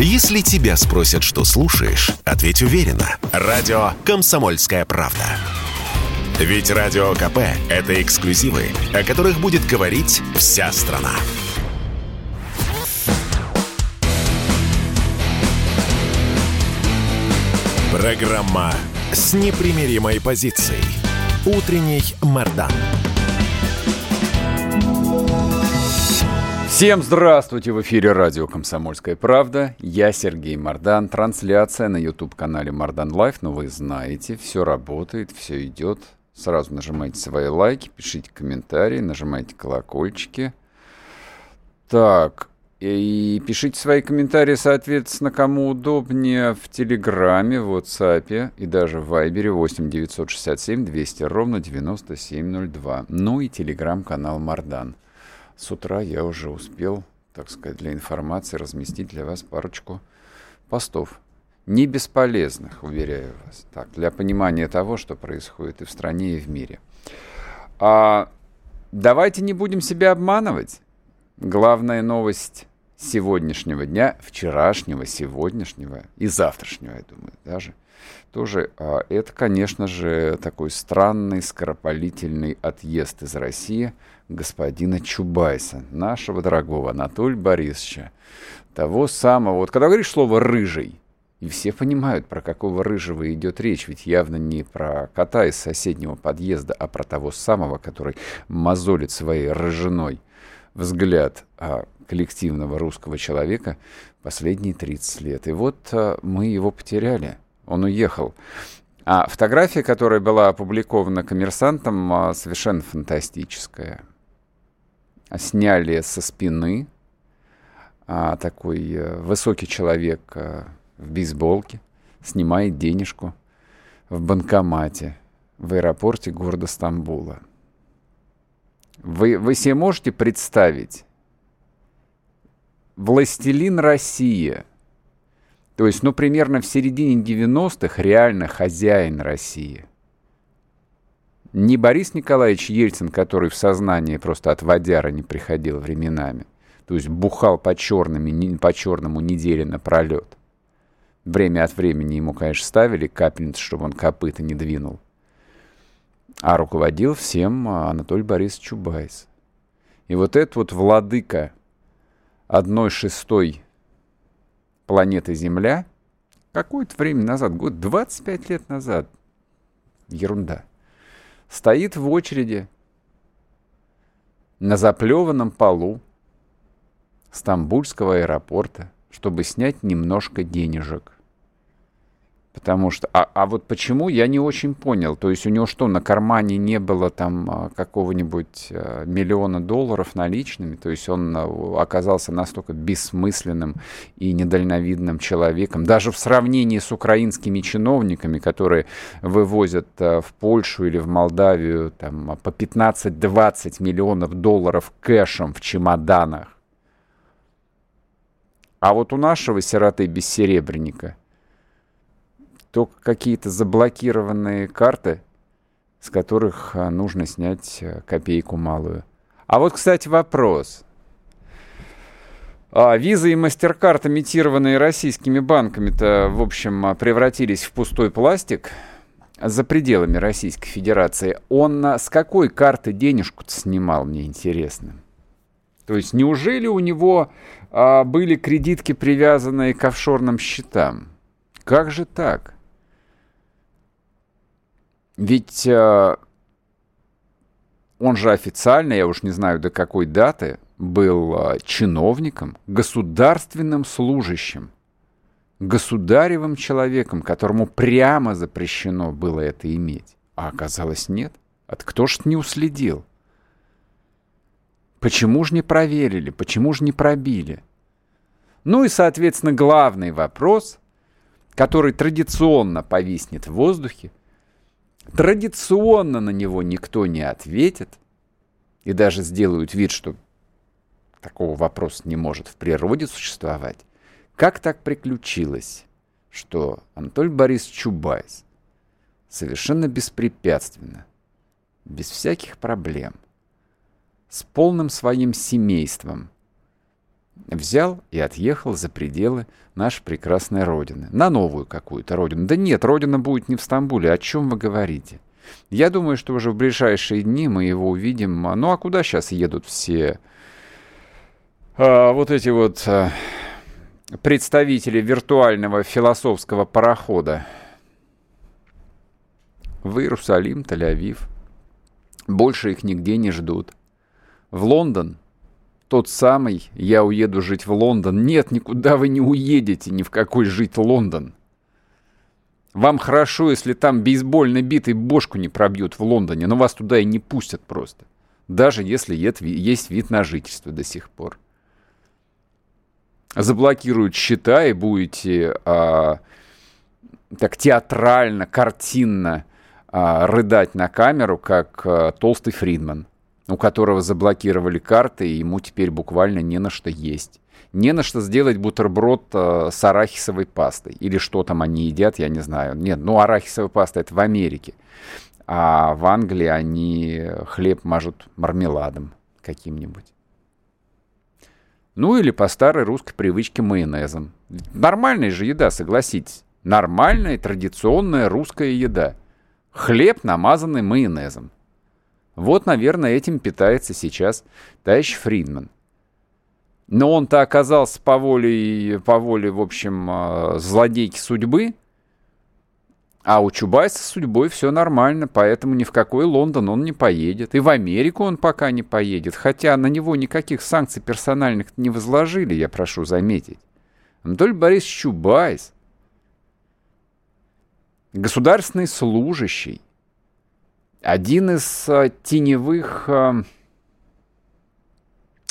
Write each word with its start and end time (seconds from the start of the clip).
Если 0.00 0.42
тебя 0.42 0.76
спросят, 0.76 1.24
что 1.24 1.44
слушаешь, 1.44 2.12
ответь 2.24 2.62
уверенно. 2.62 3.16
Радио 3.32 3.94
«Комсомольская 4.04 4.84
правда». 4.84 5.24
Ведь 6.38 6.70
Радио 6.70 7.14
КП– 7.14 7.38
это 7.68 8.00
эксклюзивы, 8.00 8.68
о 8.94 9.02
которых 9.02 9.40
будет 9.40 9.66
говорить 9.66 10.22
вся 10.36 10.70
страна. 10.70 11.14
Программа 17.90 18.72
с 19.10 19.32
непримиримой 19.32 20.20
позицией. 20.20 20.84
Утренний 21.44 22.04
Мордан. 22.22 22.70
Всем 26.78 27.02
здравствуйте! 27.02 27.72
В 27.72 27.80
эфире 27.80 28.12
радио 28.12 28.46
«Комсомольская 28.46 29.16
правда». 29.16 29.74
Я 29.80 30.12
Сергей 30.12 30.56
Мардан. 30.56 31.08
Трансляция 31.08 31.88
на 31.88 31.96
YouTube-канале 31.96 32.70
Мардан 32.70 33.12
Live. 33.12 33.42
Но 33.42 33.50
вы 33.50 33.66
знаете, 33.66 34.36
все 34.36 34.62
работает, 34.62 35.32
все 35.32 35.66
идет. 35.66 35.98
Сразу 36.34 36.72
нажимайте 36.72 37.18
свои 37.18 37.48
лайки, 37.48 37.90
пишите 37.96 38.30
комментарии, 38.32 39.00
нажимайте 39.00 39.56
колокольчики. 39.56 40.52
Так, 41.88 42.48
и 42.78 43.42
пишите 43.44 43.76
свои 43.76 44.00
комментарии, 44.00 44.54
соответственно, 44.54 45.32
кому 45.32 45.70
удобнее 45.70 46.54
в 46.54 46.68
Телеграме, 46.68 47.60
в 47.60 47.76
WhatsApp 47.76 48.52
и 48.56 48.66
даже 48.66 49.00
в 49.00 49.08
Вайбере 49.08 49.50
8 49.50 49.90
967 49.90 50.84
200 50.84 51.22
ровно 51.24 51.58
9702. 51.58 53.06
Ну 53.08 53.40
и 53.40 53.48
Телеграм-канал 53.48 54.38
Мардан. 54.38 54.94
С 55.58 55.72
утра 55.72 56.00
я 56.00 56.24
уже 56.24 56.50
успел, 56.50 57.02
так 57.34 57.50
сказать, 57.50 57.78
для 57.78 57.92
информации 57.92 58.56
разместить 58.56 59.08
для 59.08 59.24
вас 59.24 59.42
парочку 59.42 60.00
постов. 60.68 61.18
Не 61.66 61.86
бесполезных, 61.86 62.84
уверяю 62.84 63.34
вас. 63.44 63.66
Так, 63.74 63.90
для 63.90 64.12
понимания 64.12 64.68
того, 64.68 64.96
что 64.96 65.16
происходит 65.16 65.82
и 65.82 65.84
в 65.84 65.90
стране, 65.90 66.36
и 66.36 66.40
в 66.40 66.48
мире. 66.48 66.78
А 67.80 68.30
давайте 68.92 69.42
не 69.42 69.52
будем 69.52 69.80
себя 69.80 70.12
обманывать. 70.12 70.80
Главная 71.38 72.02
новость 72.02 72.68
сегодняшнего 72.96 73.84
дня, 73.84 74.16
вчерашнего, 74.20 75.06
сегодняшнего 75.06 76.04
и 76.16 76.28
завтрашнего, 76.28 76.94
я 76.94 77.02
думаю, 77.02 77.32
даже 77.44 77.74
тоже, 78.32 78.70
а, 78.76 79.00
это, 79.08 79.32
конечно 79.32 79.86
же, 79.86 80.38
такой 80.40 80.70
странный, 80.70 81.42
скоропалительный 81.42 82.58
отъезд 82.62 83.22
из 83.22 83.34
России 83.34 83.92
господина 84.28 85.00
Чубайса, 85.00 85.84
нашего 85.90 86.42
дорогого 86.42 86.90
Анатолия 86.90 87.36
Борисовича, 87.36 88.12
того 88.74 89.06
самого, 89.06 89.56
вот 89.56 89.70
когда 89.70 89.86
говоришь 89.88 90.10
слово 90.10 90.40
«рыжий», 90.40 91.00
и 91.40 91.48
все 91.48 91.72
понимают, 91.72 92.26
про 92.26 92.40
какого 92.40 92.82
рыжего 92.82 93.32
идет 93.32 93.60
речь, 93.60 93.86
ведь 93.86 94.06
явно 94.06 94.36
не 94.36 94.64
про 94.64 95.08
кота 95.14 95.46
из 95.46 95.56
соседнего 95.56 96.16
подъезда, 96.16 96.74
а 96.74 96.88
про 96.88 97.04
того 97.04 97.30
самого, 97.30 97.78
который 97.78 98.16
мозолит 98.48 99.12
своей 99.12 99.52
рыжиной 99.52 100.20
взгляд 100.74 101.44
а, 101.56 101.84
коллективного 102.08 102.78
русского 102.78 103.18
человека 103.18 103.76
последние 104.22 104.74
30 104.74 105.20
лет. 105.20 105.46
И 105.46 105.52
вот 105.52 105.76
а, 105.92 106.18
мы 106.22 106.46
его 106.46 106.72
потеряли. 106.72 107.38
Он 107.66 107.84
уехал. 107.84 108.34
А 109.04 109.28
фотография, 109.28 109.84
которая 109.84 110.20
была 110.20 110.48
опубликована 110.48 111.22
коммерсантом, 111.22 112.12
а, 112.12 112.34
совершенно 112.34 112.80
фантастическая. 112.80 114.02
Сняли 115.36 116.00
со 116.00 116.20
спины 116.20 116.86
а, 118.06 118.36
такой 118.36 118.96
а, 118.96 119.20
высокий 119.20 119.66
человек 119.66 120.20
а, 120.34 120.68
в 120.96 121.10
бейсболке, 121.10 121.80
снимает 122.22 122.78
денежку 122.78 123.34
в 124.08 124.20
банкомате 124.20 125.18
в 125.58 125.74
аэропорте 125.74 126.30
города 126.30 126.66
Стамбула. 126.66 127.40
Вы, 128.98 129.38
вы 129.38 129.54
себе 129.54 129.74
можете 129.74 130.12
представить? 130.12 131.04
Властелин 132.96 133.78
России. 133.78 134.64
То 135.76 135.86
есть, 135.86 136.02
ну, 136.02 136.12
примерно 136.12 136.60
в 136.60 136.66
середине 136.66 137.22
90-х 137.22 138.02
реально 138.02 138.48
хозяин 138.48 139.20
России. 139.20 139.84
Не 141.52 141.78
Борис 141.78 142.12
Николаевич 142.12 142.68
Ельцин, 142.68 143.08
который 143.08 143.48
в 143.48 143.54
сознании 143.54 144.18
просто 144.18 144.50
от 144.50 144.62
водяра 144.62 145.08
не 145.08 145.22
приходил 145.22 145.80
временами. 145.80 146.44
То 146.86 146.94
есть 146.94 147.08
бухал 147.08 147.58
по, 147.58 147.74
черными, 147.74 148.56
по 148.56 148.72
черному 148.72 149.20
недели 149.20 149.64
напролет. 149.64 150.36
Время 151.24 151.64
от 151.64 151.76
времени 151.76 152.14
ему, 152.14 152.32
конечно, 152.34 152.66
ставили 152.66 153.06
капельницу, 153.06 153.62
чтобы 153.62 153.86
он 153.86 153.92
копыта 153.92 154.42
не 154.42 154.54
двинул. 154.54 154.98
А 156.40 156.56
руководил 156.56 157.14
всем 157.14 157.68
а, 157.68 157.90
Анатолий 157.90 158.22
Борисович 158.22 158.68
Чубайс. 158.68 159.26
И 160.06 160.14
вот 160.14 160.36
этот 160.36 160.56
вот 160.56 160.72
владыка 160.72 161.52
одной 162.46 162.90
шестой 162.90 163.62
планеты 164.86 165.34
Земля 165.34 165.84
какое-то 166.52 166.94
время 166.96 167.24
назад, 167.24 167.56
год 167.56 167.78
25 167.80 168.50
лет 168.50 168.68
назад, 168.68 169.08
ерунда, 170.08 170.64
стоит 171.48 171.96
в 171.96 172.08
очереди 172.10 172.68
на 174.58 174.76
заплеванном 174.76 175.50
полу 175.50 176.00
Стамбульского 177.30 178.16
аэропорта, 178.16 178.90
чтобы 179.10 179.44
снять 179.44 179.82
немножко 179.82 180.44
денежек. 180.44 181.17
Потому 182.58 182.90
что, 182.90 183.08
а, 183.12 183.28
а 183.34 183.46
вот 183.46 183.68
почему, 183.68 184.08
я 184.08 184.26
не 184.26 184.40
очень 184.40 184.74
понял. 184.74 185.14
То 185.14 185.30
есть 185.30 185.46
у 185.46 185.48
него 185.48 185.66
что, 185.66 185.86
на 185.86 186.00
кармане 186.00 186.56
не 186.56 186.80
было 186.80 187.08
там 187.08 187.48
а, 187.48 187.70
какого-нибудь 187.70 188.68
а, 188.72 189.04
миллиона 189.04 189.60
долларов 189.60 190.16
наличными? 190.16 190.74
То 190.74 190.90
есть 190.90 191.08
он 191.08 191.36
а, 191.36 191.80
оказался 191.80 192.32
настолько 192.32 192.72
бессмысленным 192.72 193.76
и 194.16 194.32
недальновидным 194.32 195.20
человеком. 195.20 195.84
Даже 195.84 196.10
в 196.10 196.18
сравнении 196.18 196.80
с 196.80 196.90
украинскими 196.90 197.60
чиновниками, 197.60 198.40
которые 198.40 198.86
вывозят 199.22 199.86
в 199.98 200.26
Польшу 200.40 200.86
или 200.86 200.98
в 200.98 201.06
Молдавию 201.06 201.92
там, 201.92 202.36
по 202.42 202.48
15-20 202.50 203.80
миллионов 203.80 204.34
долларов 204.34 204.92
кэшем 205.00 205.54
в 205.54 205.60
чемоданах. 205.60 206.48
А 208.80 208.94
вот 208.94 209.12
у 209.12 209.16
нашего 209.16 209.60
сироты-бессеребренника– 209.60 211.16
только 212.78 213.00
какие-то 213.02 213.50
заблокированные 213.50 214.68
карты, 214.68 215.20
с 215.98 216.10
которых 216.10 216.76
а, 216.76 216.90
нужно 216.90 217.26
снять 217.26 217.78
э, 217.80 218.02
копейку 218.06 218.56
малую. 218.56 219.02
А 219.48 219.58
вот, 219.58 219.72
кстати, 219.72 220.06
вопрос. 220.06 220.84
А, 222.70 222.96
визы 222.96 223.32
и 223.32 223.34
MasterCard, 223.34 224.06
имитированные 224.06 224.78
российскими 224.78 225.40
банками-то, 225.40 226.28
в 226.30 226.40
общем, 226.40 226.86
а, 226.86 226.94
превратились 226.94 227.64
в 227.64 227.72
пустой 227.72 228.12
пластик 228.12 228.70
за 229.42 229.64
пределами 229.64 230.16
Российской 230.18 230.68
Федерации. 230.68 231.36
Он 231.48 231.84
с 231.84 232.08
какой 232.08 232.48
карты 232.48 232.92
денежку 232.92 233.42
снимал, 233.48 234.04
мне 234.04 234.24
интересно. 234.24 234.92
То 235.84 235.96
есть 235.96 236.12
неужели 236.12 236.68
у 236.68 236.78
него 236.78 237.32
а, 237.72 238.04
были 238.04 238.36
кредитки, 238.36 238.92
привязанные 238.92 239.74
к 239.74 239.82
офшорным 239.82 240.38
счетам? 240.38 241.08
Как 241.64 241.90
же 241.90 242.04
так? 242.04 242.54
Ведь 245.18 245.66
э, 245.66 246.16
он 247.98 248.16
же 248.16 248.30
официально, 248.30 248.92
я 248.92 249.04
уж 249.04 249.24
не 249.24 249.30
знаю 249.30 249.58
до 249.58 249.68
какой 249.68 250.06
даты, 250.06 250.60
был 250.78 251.36
э, 251.36 251.58
чиновником, 251.64 252.56
государственным 252.68 253.84
служащим, 253.84 254.70
государевым 255.58 256.54
человеком, 256.54 257.22
которому 257.22 257.66
прямо 257.66 258.36
запрещено 258.36 259.10
было 259.10 259.40
это 259.40 259.74
иметь. 259.74 260.16
А 260.36 260.50
оказалось 260.50 261.08
нет. 261.08 261.32
От 261.66 261.82
кто 261.82 262.06
ж 262.06 262.20
не 262.24 262.36
уследил? 262.36 263.04
Почему 265.00 265.42
же 265.42 265.52
не 265.54 265.62
проверили? 265.62 266.30
Почему 266.30 266.72
же 266.72 266.84
не 266.84 266.92
пробили? 266.92 267.64
Ну 268.62 268.84
и, 268.84 268.88
соответственно, 268.88 269.52
главный 269.52 270.12
вопрос, 270.12 270.78
который 271.56 271.92
традиционно 271.92 272.84
повиснет 272.84 273.48
в 273.48 273.54
воздухе, 273.54 274.12
Традиционно 275.16 276.20
на 276.20 276.30
него 276.30 276.62
никто 276.62 277.06
не 277.06 277.22
ответит 277.22 277.88
и 278.84 278.92
даже 278.92 279.22
сделают 279.22 279.74
вид, 279.74 279.90
что 279.90 280.14
такого 281.20 281.56
вопроса 281.56 282.02
не 282.06 282.16
может 282.16 282.48
в 282.48 282.56
природе 282.56 283.06
существовать. 283.06 283.78
Как 284.36 284.60
так 284.60 284.82
приключилось, 284.82 285.84
что 286.30 286.82
Анатолий 286.94 287.30
Борисович 287.30 287.74
Чубайс 287.74 288.44
совершенно 289.28 289.88
беспрепятственно, 289.88 291.06
без 291.84 292.08
всяких 292.10 292.58
проблем, 292.58 293.14
с 294.28 294.42
полным 294.42 294.90
своим 294.90 295.32
семейством 295.32 296.30
взял 297.46 298.00
и 298.10 298.18
отъехал 298.18 298.74
за 298.74 298.88
пределы 298.88 299.46
нашей 299.74 300.02
прекрасной 300.02 300.64
Родины. 300.64 301.08
На 301.12 301.30
новую 301.30 301.66
какую-то 301.66 302.16
Родину. 302.16 302.46
Да 302.46 302.56
нет, 302.56 302.84
Родина 302.84 303.18
будет 303.18 303.48
не 303.48 303.56
в 303.56 303.62
Стамбуле. 303.62 304.12
О 304.12 304.18
чем 304.18 304.48
вы 304.50 304.56
говорите? 304.56 305.20
Я 305.70 305.90
думаю, 305.90 306.16
что 306.16 306.34
уже 306.34 306.50
в 306.50 306.56
ближайшие 306.56 307.22
дни 307.22 307.48
мы 307.48 307.64
его 307.64 307.88
увидим. 307.88 308.42
Ну 308.42 308.70
а 308.70 308.76
куда 308.76 309.02
сейчас 309.02 309.32
едут 309.32 309.64
все 309.64 310.18
а, 311.76 312.12
вот 312.12 312.30
эти 312.30 312.48
вот 312.48 312.82
а, 312.86 313.10
представители 314.22 315.00
виртуального 315.00 315.84
философского 315.84 316.64
парохода? 316.64 317.46
В 319.82 320.00
Иерусалим, 320.00 320.62
Тель-Авив. 320.62 321.18
Больше 322.26 322.72
их 322.72 322.82
нигде 322.82 323.16
не 323.16 323.30
ждут. 323.30 323.72
В 324.50 324.64
Лондон 324.64 325.18
тот 325.88 326.08
самый 326.08 326.70
«я 326.74 327.02
уеду 327.02 327.40
жить 327.40 327.66
в 327.66 327.72
Лондон». 327.72 328.26
Нет, 328.26 328.50
никуда 328.50 328.96
вы 328.96 329.08
не 329.08 329.20
уедете, 329.20 329.90
ни 329.90 330.02
в 330.02 330.10
какой 330.10 330.44
жить 330.44 330.76
Лондон. 330.76 331.34
Вам 332.74 332.98
хорошо, 332.98 333.50
если 333.50 333.72
там 333.72 334.02
бейсбольной 334.02 334.62
битой 334.62 334.92
бошку 334.92 335.38
не 335.38 335.48
пробьют 335.48 335.98
в 335.98 336.02
Лондоне, 336.02 336.46
но 336.46 336.56
вас 336.56 336.74
туда 336.74 336.98
и 336.98 337.04
не 337.04 337.18
пустят 337.18 337.62
просто. 337.62 338.04
Даже 338.46 338.82
если 338.82 339.16
есть 339.16 339.90
вид 339.90 340.10
на 340.10 340.24
жительство 340.24 340.70
до 340.70 340.84
сих 340.84 341.10
пор. 341.10 341.38
Заблокируют 343.34 344.14
счета 344.14 344.66
и 344.66 344.72
будете 344.72 345.58
а, 345.64 346.20
так 347.38 347.56
театрально, 347.56 348.46
картинно 348.46 349.44
а, 349.88 350.26
рыдать 350.26 350.74
на 350.74 350.88
камеру, 350.88 351.36
как 351.38 351.82
а, 351.84 352.12
толстый 352.12 352.52
Фридман 352.52 353.06
у 353.48 353.56
которого 353.56 354.02
заблокировали 354.02 354.78
карты, 354.78 355.28
и 355.28 355.38
ему 355.38 355.58
теперь 355.60 355.90
буквально 355.90 356.40
не 356.40 356.58
на 356.58 356.70
что 356.70 356.90
есть. 356.90 357.40
Не 357.72 357.92
на 357.92 358.02
что 358.02 358.20
сделать 358.20 358.58
бутерброд 358.58 359.24
э, 359.32 359.68
с 359.72 359.84
арахисовой 359.84 360.46
пастой. 360.46 360.96
Или 361.00 361.18
что 361.18 361.42
там 361.42 361.62
они 361.62 361.86
едят, 361.86 362.18
я 362.18 362.28
не 362.28 362.40
знаю. 362.40 362.74
Нет, 362.76 362.98
ну 362.98 363.18
арахисовая 363.18 363.68
паста 363.68 364.00
это 364.00 364.14
в 364.14 364.20
Америке. 364.20 364.74
А 365.46 365.94
в 365.94 366.04
Англии 366.06 366.46
они 366.46 367.26
хлеб 367.46 367.84
мажут 367.84 368.28
мармеладом 368.36 369.14
каким-нибудь. 369.42 370.04
Ну 371.94 372.16
или 372.16 372.30
по 372.30 372.48
старой 372.48 372.84
русской 372.84 373.14
привычке 373.14 373.60
майонезом. 373.60 374.32
Нормальная 374.72 375.30
же 375.30 375.46
еда, 375.46 375.70
согласитесь. 375.70 376.44
Нормальная 376.64 377.38
традиционная 377.38 378.28
русская 378.28 378.70
еда. 378.72 379.14
Хлеб, 379.70 380.22
намазанный 380.22 380.82
майонезом. 380.82 381.50
Вот, 382.38 382.66
наверное, 382.66 383.16
этим 383.16 383.40
питается 383.40 383.92
сейчас 383.92 384.44
товарищ 384.84 385.16
Фридман. 385.16 385.70
Но 386.86 387.12
он-то 387.12 387.40
оказался 387.40 388.00
по 388.00 388.16
воле, 388.16 389.00
по 389.00 389.18
воле, 389.18 389.50
в 389.50 389.60
общем, 389.60 390.08
а, 390.08 390.58
злодейки 390.58 391.18
судьбы, 391.18 391.74
а 393.24 393.40
у 393.40 393.50
Чубайса 393.50 393.98
с 393.98 394.06
судьбой 394.06 394.48
все 394.48 394.70
нормально, 394.70 395.26
поэтому 395.26 395.74
ни 395.74 395.82
в 395.82 395.90
какой 395.90 396.26
Лондон 396.26 396.68
он 396.68 396.84
не 396.84 396.92
поедет. 396.92 397.56
И 397.56 397.58
в 397.58 397.68
Америку 397.68 398.22
он 398.22 398.36
пока 398.36 398.70
не 398.70 398.84
поедет, 398.84 399.34
хотя 399.34 399.76
на 399.76 399.88
него 399.88 400.14
никаких 400.14 400.62
санкций 400.62 401.02
персональных 401.02 401.76
не 401.76 401.90
возложили, 401.90 402.54
я 402.54 402.68
прошу 402.68 403.04
заметить. 403.04 403.58
Анатолий 404.22 404.52
Борисович 404.52 404.96
Чубайс, 404.96 405.72
государственный 408.12 408.86
служащий, 408.86 409.82
один 411.00 411.50
из 411.50 411.88
э, 411.88 412.10
теневых 412.22 413.08
э, 413.08 413.44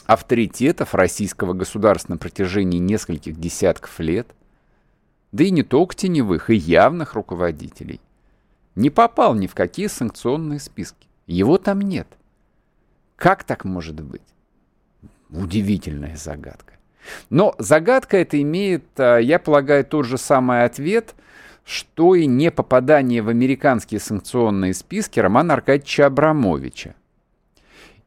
авторитетов 0.06 0.94
российского 0.94 1.54
государства 1.54 2.14
на 2.14 2.18
протяжении 2.18 2.80
нескольких 2.80 3.40
десятков 3.40 4.00
лет, 4.00 4.28
да 5.32 5.44
и 5.44 5.52
не 5.52 5.64
только 5.64 5.96
теневых, 5.96 6.50
и 6.50 6.56
явных 6.56 7.14
руководителей, 7.14 8.02
не 8.76 8.90
попал 8.90 9.36
ни 9.36 9.48
в 9.48 9.56
какие 9.56 9.88
санкционные 9.88 10.60
списки. 10.60 11.08
Его 11.26 11.58
там 11.58 11.82
нет. 11.82 12.08
Как 13.16 13.44
так 13.44 13.66
может 13.66 14.00
быть? 14.02 14.22
Удивительная 15.30 16.16
загадка. 16.16 16.74
Но 17.30 17.56
загадка 17.58 18.18
это 18.18 18.42
имеет, 18.42 18.86
э, 18.98 19.20
я 19.24 19.40
полагаю, 19.40 19.86
тот 19.86 20.06
же 20.06 20.18
самый 20.18 20.66
ответ– 20.66 21.16
что 21.68 22.16
и 22.16 22.26
не 22.28 22.50
попадание 22.50 23.22
в 23.22 23.28
американские 23.28 24.00
санкционные 24.00 24.74
списки 24.74 25.20
Романа 25.20 25.56
Аркадьевича 25.56 26.06
Абрамовича. 26.06 26.96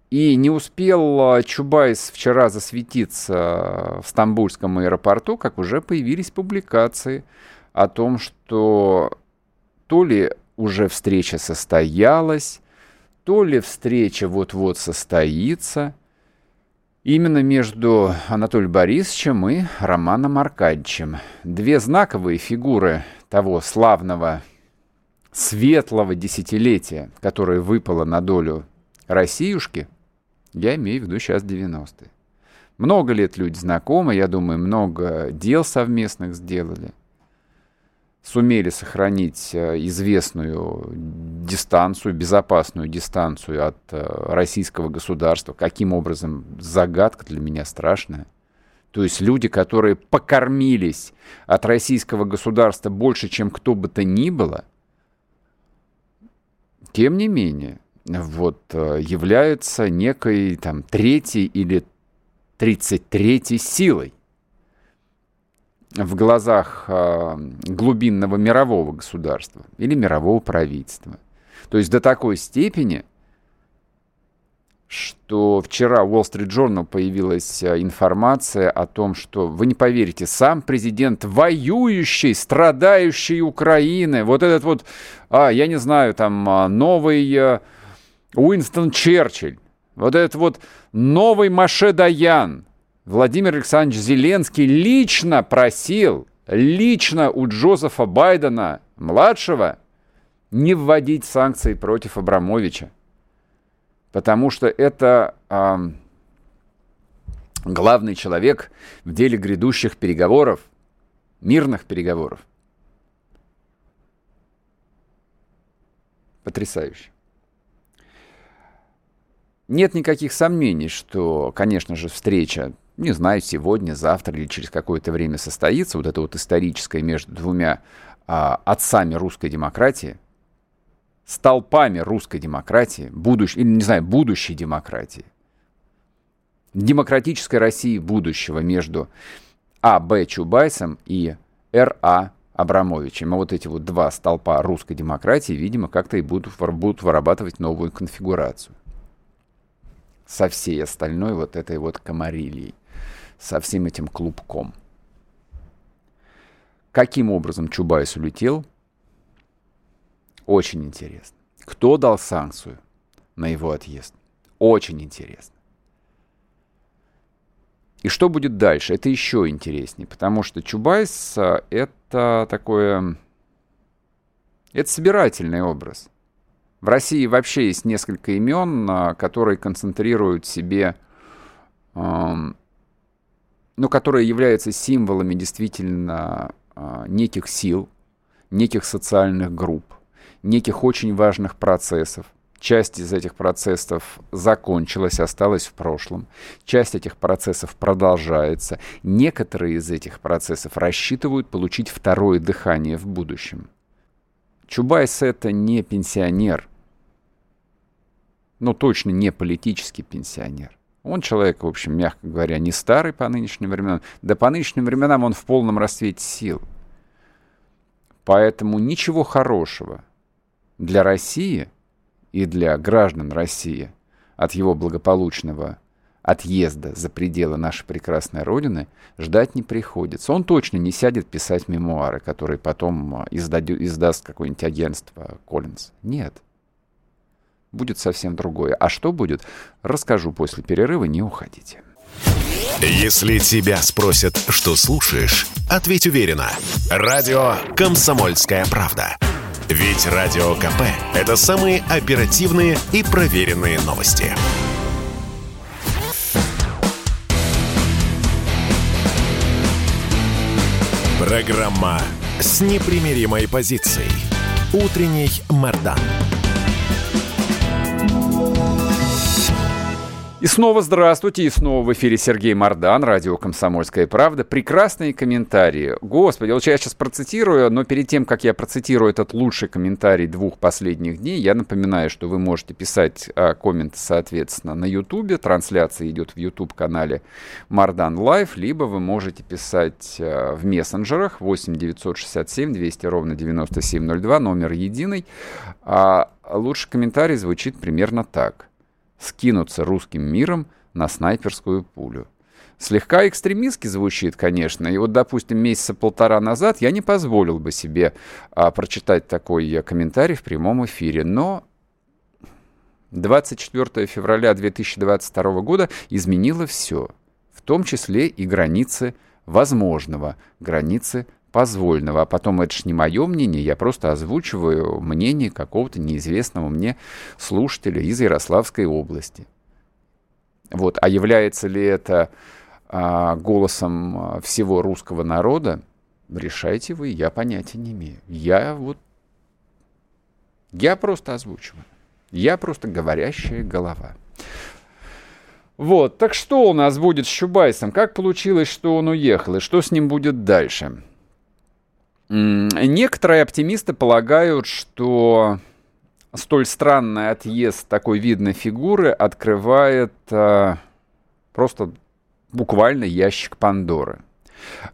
И 0.08 0.34
не 0.34 0.48
успел 0.48 1.20
а, 1.20 1.42
Чубайс 1.42 2.10
вчера 2.10 2.48
засветиться 2.48 4.00
в 4.02 4.04
Стамбульском 4.06 4.78
аэропорту, 4.78 5.36
как 5.36 5.58
уже 5.58 5.82
появились 5.82 6.30
публикации 6.30 7.22
о 7.74 7.86
том, 7.86 8.18
что 8.18 9.18
то 9.86 10.04
ли 10.04 10.32
уже 10.56 10.88
встреча 10.88 11.36
состоялась, 11.36 12.62
то 13.24 13.44
ли 13.44 13.60
встреча 13.60 14.26
вот-вот 14.26 14.78
состоится, 14.78 15.94
именно 17.04 17.42
между 17.42 18.14
Анатолием 18.26 18.72
Борисовичем 18.72 19.48
и 19.50 19.64
Романом 19.80 20.38
Аркадьевичем. 20.38 21.18
Две 21.44 21.78
знаковые 21.78 22.38
фигуры 22.38 23.04
того 23.30 23.60
славного 23.60 24.42
светлого 25.32 26.14
десятилетия, 26.14 27.10
которое 27.20 27.60
выпало 27.60 28.04
на 28.04 28.20
долю 28.20 28.66
Россиюшки, 29.06 29.88
я 30.52 30.74
имею 30.74 31.00
в 31.00 31.04
виду 31.04 31.18
сейчас 31.20 31.44
90-е. 31.44 32.10
Много 32.76 33.12
лет 33.12 33.38
люди 33.38 33.56
знакомы, 33.56 34.14
я 34.16 34.26
думаю, 34.26 34.58
много 34.58 35.30
дел 35.30 35.64
совместных 35.64 36.34
сделали. 36.34 36.92
Сумели 38.22 38.68
сохранить 38.68 39.50
э, 39.54 39.78
известную 39.86 40.90
дистанцию, 40.92 42.14
безопасную 42.14 42.88
дистанцию 42.88 43.66
от 43.66 43.78
э, 43.92 44.04
российского 44.32 44.88
государства. 44.88 45.52
Каким 45.52 45.92
образом? 45.92 46.44
Загадка 46.58 47.24
для 47.24 47.40
меня 47.40 47.64
страшная. 47.64 48.26
То 48.90 49.02
есть 49.04 49.20
люди, 49.20 49.48
которые 49.48 49.94
покормились 49.94 51.12
от 51.46 51.64
российского 51.64 52.24
государства 52.24 52.90
больше, 52.90 53.28
чем 53.28 53.50
кто 53.50 53.74
бы 53.74 53.88
то 53.88 54.02
ни 54.02 54.30
было, 54.30 54.64
тем 56.92 57.16
не 57.16 57.28
менее, 57.28 57.78
вот, 58.04 58.62
э, 58.72 59.00
являются 59.00 59.88
некой 59.88 60.56
там 60.56 60.82
третьей 60.82 61.46
или 61.46 61.84
тридцать 62.56 63.08
третьей 63.08 63.58
силой 63.58 64.12
в 65.94 66.14
глазах 66.16 66.84
э, 66.88 67.36
глубинного 67.64 68.36
мирового 68.36 68.92
государства 68.92 69.62
или 69.78 69.94
мирового 69.94 70.40
правительства. 70.40 71.18
То 71.68 71.78
есть 71.78 71.90
до 71.90 72.00
такой 72.00 72.36
степени, 72.36 73.04
что 74.90 75.60
вчера 75.60 76.02
в 76.02 76.12
Wall 76.12 76.22
Street 76.22 76.48
Journal 76.48 76.84
появилась 76.84 77.62
э, 77.62 77.80
информация 77.80 78.68
о 78.68 78.88
том, 78.88 79.14
что, 79.14 79.46
вы 79.46 79.66
не 79.66 79.74
поверите, 79.74 80.26
сам 80.26 80.62
президент 80.62 81.24
воюющей, 81.24 82.34
страдающей 82.34 83.40
Украины, 83.40 84.24
вот 84.24 84.42
этот 84.42 84.64
вот, 84.64 84.84
а, 85.28 85.50
я 85.50 85.68
не 85.68 85.76
знаю, 85.76 86.12
там, 86.14 86.48
а, 86.48 86.66
новый 86.68 87.32
э, 87.32 87.60
Уинстон 88.34 88.90
Черчилль, 88.90 89.60
вот 89.94 90.16
этот 90.16 90.34
вот 90.34 90.58
новый 90.90 91.50
Маше 91.50 91.92
Даян, 91.92 92.66
Владимир 93.04 93.54
Александрович 93.54 94.02
Зеленский 94.02 94.66
лично 94.66 95.44
просил, 95.44 96.26
лично 96.48 97.30
у 97.30 97.46
Джозефа 97.46 98.06
Байдена, 98.06 98.80
младшего, 98.96 99.78
не 100.50 100.74
вводить 100.74 101.24
санкции 101.24 101.74
против 101.74 102.18
Абрамовича 102.18 102.90
потому 104.12 104.50
что 104.50 104.66
это 104.66 105.34
э, 105.48 105.76
главный 107.64 108.14
человек 108.14 108.70
в 109.04 109.12
деле 109.12 109.38
грядущих 109.38 109.96
переговоров, 109.96 110.60
мирных 111.40 111.84
переговоров. 111.84 112.40
Потрясающе. 116.44 117.10
Нет 119.68 119.94
никаких 119.94 120.32
сомнений, 120.32 120.88
что, 120.88 121.52
конечно 121.52 121.94
же, 121.94 122.08
встреча, 122.08 122.72
не 122.96 123.12
знаю, 123.12 123.40
сегодня, 123.40 123.94
завтра 123.94 124.36
или 124.36 124.46
через 124.46 124.68
какое-то 124.68 125.12
время 125.12 125.38
состоится, 125.38 125.96
вот 125.96 126.08
это 126.08 126.20
вот 126.20 126.34
историческое 126.34 127.02
между 127.02 127.32
двумя 127.32 127.80
а, 128.26 128.60
отцами 128.64 129.14
русской 129.14 129.48
демократии– 129.48 130.18
столпами 131.30 132.00
русской 132.00 132.40
демократии, 132.40 133.08
будущей, 133.12 133.60
или, 133.60 133.68
не 133.68 133.82
знаю, 133.84 134.02
будущей 134.02 134.54
демократии, 134.54 135.24
демократической 136.74 137.56
России 137.56 137.98
будущего 137.98 138.58
между 138.58 139.08
А. 139.80 140.00
Б. 140.00 140.26
Чубайсом 140.26 140.98
и 141.06 141.36
Р. 141.72 141.96
А. 142.02 142.32
Абрамовичем. 142.54 143.32
И 143.32 143.36
вот 143.36 143.52
эти 143.52 143.68
вот 143.68 143.84
два 143.84 144.10
столпа 144.10 144.60
русской 144.60 144.94
демократии, 144.94 145.52
видимо, 145.52 145.86
как-то 145.86 146.16
и 146.16 146.20
будут, 146.20 146.58
будут 146.58 147.02
вырабатывать 147.02 147.60
новую 147.60 147.92
конфигурацию. 147.92 148.74
Со 150.26 150.48
всей 150.48 150.82
остальной 150.82 151.34
вот 151.34 151.54
этой 151.54 151.78
вот 151.78 151.98
комарилией. 151.98 152.74
со 153.38 153.60
всем 153.60 153.86
этим 153.86 154.08
клубком. 154.08 154.74
Каким 156.92 157.30
образом 157.30 157.68
Чубайс 157.68 158.16
улетел? 158.16 158.66
Очень 160.50 160.84
интересно. 160.84 161.36
Кто 161.60 161.96
дал 161.96 162.18
санкцию 162.18 162.80
на 163.36 163.46
его 163.46 163.70
отъезд? 163.70 164.12
Очень 164.58 165.00
интересно. 165.00 165.54
И 168.02 168.08
что 168.08 168.28
будет 168.28 168.56
дальше? 168.56 168.94
Это 168.94 169.08
еще 169.08 169.48
интереснее, 169.48 170.08
потому 170.08 170.42
что 170.42 170.60
Чубайс— 170.60 171.38
это 171.70 172.48
такое... 172.50 173.16
Это 174.72 174.90
собирательный 174.90 175.62
образ. 175.62 176.10
В 176.80 176.88
России 176.88 177.26
вообще 177.26 177.66
есть 177.66 177.84
несколько 177.84 178.32
имен, 178.32 178.90
а, 178.90 179.14
которые 179.14 179.56
концентрируют 179.56 180.46
себе, 180.46 180.96
ну, 181.94 182.56
которые 183.88 184.26
являются 184.26 184.72
символами 184.72 185.34
действительно 185.34 186.52
а, 186.74 187.04
неких 187.06 187.46
сил, 187.46 187.88
неких 188.50 188.84
социальных 188.84 189.54
групп, 189.54 189.84
неких 190.42 190.84
очень 190.84 191.14
важных 191.14 191.56
процессов. 191.56 192.26
Часть 192.58 192.98
из 192.98 193.10
этих 193.12 193.34
процессов 193.34 194.20
закончилась, 194.32 195.18
осталась 195.18 195.66
в 195.66 195.72
прошлом. 195.72 196.26
Часть 196.64 196.94
этих 196.94 197.16
процессов 197.16 197.74
продолжается. 197.74 198.78
Некоторые 199.02 199.76
из 199.76 199.90
этих 199.90 200.20
процессов 200.20 200.76
рассчитывают 200.76 201.48
получить 201.48 201.88
второе 201.88 202.38
дыхание 202.38 202.98
в 202.98 203.06
будущем. 203.06 203.70
Чубайс 204.66 205.22
это 205.22 205.52
не 205.52 205.82
пенсионер. 205.82 206.68
Ну, 208.58 208.74
точно 208.74 209.08
не 209.08 209.32
политический 209.32 210.02
пенсионер. 210.02 210.76
Он 211.02 211.22
человек, 211.22 211.62
в 211.62 211.66
общем, 211.66 211.96
мягко 211.96 212.26
говоря, 212.26 212.58
не 212.58 212.72
старый 212.72 213.14
по 213.14 213.26
нынешним 213.30 213.70
временам. 213.70 214.02
Да 214.20 214.36
по 214.36 214.50
нынешним 214.50 214.84
временам 214.84 215.24
он 215.24 215.32
в 215.32 215.42
полном 215.46 215.78
расцвете 215.78 216.22
сил. 216.22 216.60
Поэтому 218.26 218.78
ничего 218.78 219.24
хорошего 219.24 220.04
для 220.80 221.02
России 221.02 221.68
и 222.32 222.46
для 222.46 222.76
граждан 222.78 223.30
России 223.30 223.90
от 224.36 224.52
его 224.52 224.74
благополучного 224.74 225.78
отъезда 226.22 226.94
за 226.94 227.08
пределы 227.10 227.56
нашей 227.56 227.84
прекрасной 227.84 228.42
Родины 228.42 228.88
ждать 229.18 229.54
не 229.54 229.62
приходится. 229.62 230.32
Он 230.32 230.42
точно 230.42 230.78
не 230.78 230.90
сядет 230.90 231.26
писать 231.26 231.68
мемуары, 231.68 232.20
которые 232.20 232.58
потом 232.58 233.24
издадю, 233.30 233.76
издаст 233.84 234.24
какое-нибудь 234.24 234.64
агентство 234.64 235.38
Коллинз. 235.46 235.92
Нет 236.02 236.42
будет 237.72 237.98
совсем 237.98 238.34
другое. 238.34 238.74
А 238.74 238.88
что 238.88 239.12
будет, 239.12 239.42
расскажу 239.84 240.32
после 240.32 240.64
перерыва, 240.64 241.04
не 241.04 241.22
уходите. 241.22 241.82
Если 242.80 243.38
тебя 243.38 243.76
спросят, 243.76 244.36
что 244.48 244.74
слушаешь, 244.74 245.46
ответь 245.68 246.06
уверенно. 246.06 246.50
Радио 246.90 247.54
«Комсомольская 247.76 248.64
правда». 248.66 249.16
Ведь 249.70 250.04
Радио 250.08 250.56
КП– 250.56 250.82
это 251.14 251.36
самые 251.36 251.84
оперативные 251.88 252.76
и 252.90 253.04
проверенные 253.04 253.78
новости. 253.78 254.34
Программа 261.20 262.02
с 262.40 262.60
непримиримой 262.60 263.46
позицией. 263.46 264.10
Утренний 264.72 265.30
Мордан. 265.48 266.00
И 270.40 270.46
снова 270.46 270.80
здравствуйте, 270.80 271.42
и 271.42 271.50
снова 271.50 271.84
в 271.84 271.92
эфире 271.92 272.16
Сергей 272.16 272.54
Мордан, 272.54 273.04
радио 273.04 273.36
«Комсомольская 273.36 274.06
правда». 274.06 274.42
Прекрасные 274.42 275.12
комментарии. 275.12 275.96
Господи, 276.00 276.52
вот 276.52 276.64
я 276.64 276.78
сейчас 276.78 276.94
процитирую, 276.94 277.70
но 277.70 277.84
перед 277.84 278.08
тем, 278.08 278.24
как 278.24 278.42
я 278.42 278.54
процитирую 278.54 279.10
этот 279.10 279.34
лучший 279.34 279.68
комментарий 279.68 280.26
двух 280.26 280.56
последних 280.56 281.18
дней, 281.18 281.38
я 281.42 281.54
напоминаю, 281.54 282.08
что 282.08 282.26
вы 282.26 282.38
можете 282.38 282.72
писать 282.72 283.28
а, 283.36 283.52
комменты, 283.52 283.98
соответственно, 283.98 284.74
на 284.74 284.86
Ютубе. 284.86 285.36
Трансляция 285.36 286.08
идет 286.08 286.30
в 286.30 286.38
YouTube-канале 286.38 287.20
Мардан 287.68 288.18
Лайв, 288.18 288.56
либо 288.56 288.84
вы 288.84 288.98
можете 288.98 289.42
писать 289.42 290.16
а, 290.20 290.54
в 290.56 290.64
мессенджерах 290.64 291.42
8 291.42 291.76
967 291.76 292.72
200 292.72 293.04
ровно 293.04 293.34
9702, 293.34 294.40
номер 294.40 294.72
единый. 294.72 295.26
А 295.82 296.30
лучший 296.50 296.88
комментарий 296.88 297.36
звучит 297.36 297.76
примерно 297.76 298.24
так 298.24 298.69
скинуться 299.20 299.84
русским 299.84 300.22
миром 300.22 300.66
на 300.94 301.06
снайперскую 301.08 301.84
пулю. 301.84 302.26
Слегка 302.78 303.28
экстремистски 303.28 303.86
звучит, 303.86 304.36
конечно, 304.36 304.88
и 304.88 304.96
вот, 304.96 305.12
допустим, 305.12 305.58
месяца 305.58 305.92
полтора 305.92 306.40
назад 306.40 306.78
я 306.80 306.90
не 306.90 307.02
позволил 307.02 307.58
бы 307.58 307.72
себе 307.72 308.14
а, 308.52 308.70
прочитать 308.70 309.28
такой 309.28 309.70
а, 309.76 309.82
комментарий 309.82 310.34
в 310.34 310.42
прямом 310.42 310.86
эфире, 310.86 311.22
но 311.22 311.62
24 313.10 314.06
февраля 314.06 314.54
2022 314.54 315.60
года 315.60 315.90
изменило 316.08 316.66
все, 316.66 317.10
в 317.52 317.60
том 317.60 317.84
числе 317.84 318.26
и 318.28 318.46
границы 318.46 319.14
возможного, 319.44 320.36
границы 320.58 321.26
позвольного. 321.52 322.22
А 322.22 322.26
потом 322.26 322.60
это 322.60 322.74
ж 322.74 322.84
не 322.84 322.92
мое 322.92 323.26
мнение, 323.26 323.62
я 323.62 323.76
просто 323.76 324.12
озвучиваю 324.12 325.00
мнение 325.00 325.50
какого-то 325.50 326.00
неизвестного 326.00 326.68
мне 326.68 326.96
слушателя 327.38 328.00
из 328.00 328.20
Ярославской 328.20 328.86
области. 328.86 329.46
Вот. 330.70 330.98
А 331.00 331.08
является 331.08 331.68
ли 331.68 331.82
это 331.82 332.30
а, 332.88 333.36
голосом 333.36 334.18
а, 334.18 334.40
всего 334.40 334.82
русского 334.82 335.22
народа, 335.22 335.80
решайте 336.28 336.94
вы, 336.94 337.08
я 337.08 337.30
понятия 337.30 337.78
не 337.78 337.92
имею. 337.92 338.18
Я 338.28 338.74
вот... 338.74 338.96
Я 340.72 340.94
просто 340.96 341.34
озвучиваю. 341.34 341.84
Я 342.30 342.56
просто 342.56 342.86
говорящая 342.86 343.64
голова. 343.64 344.14
Вот, 345.76 346.18
так 346.18 346.34
что 346.34 346.68
у 346.68 346.74
нас 346.74 346.98
будет 346.98 347.26
с 347.26 347.30
Чубайсом? 347.30 347.90
Как 347.90 348.12
получилось, 348.14 348.68
что 348.68 348.96
он 348.96 349.08
уехал? 349.08 349.56
И 349.56 349.60
что 349.60 349.80
с 349.80 349.90
ним 349.90 350.08
будет 350.08 350.44
дальше? 350.44 351.02
Некоторые 352.30 353.42
оптимисты 353.42 353.92
полагают, 353.92 354.66
что 354.66 355.58
столь 356.32 356.64
странный 356.64 357.30
отъезд 357.30 357.88
такой 357.88 358.20
видной 358.20 358.52
фигуры 358.52 359.10
открывает 359.10 360.12
э, 360.30 360.76
просто 361.52 361.90
буквально 362.52 363.02
ящик 363.02 363.56
Пандоры. 363.56 364.20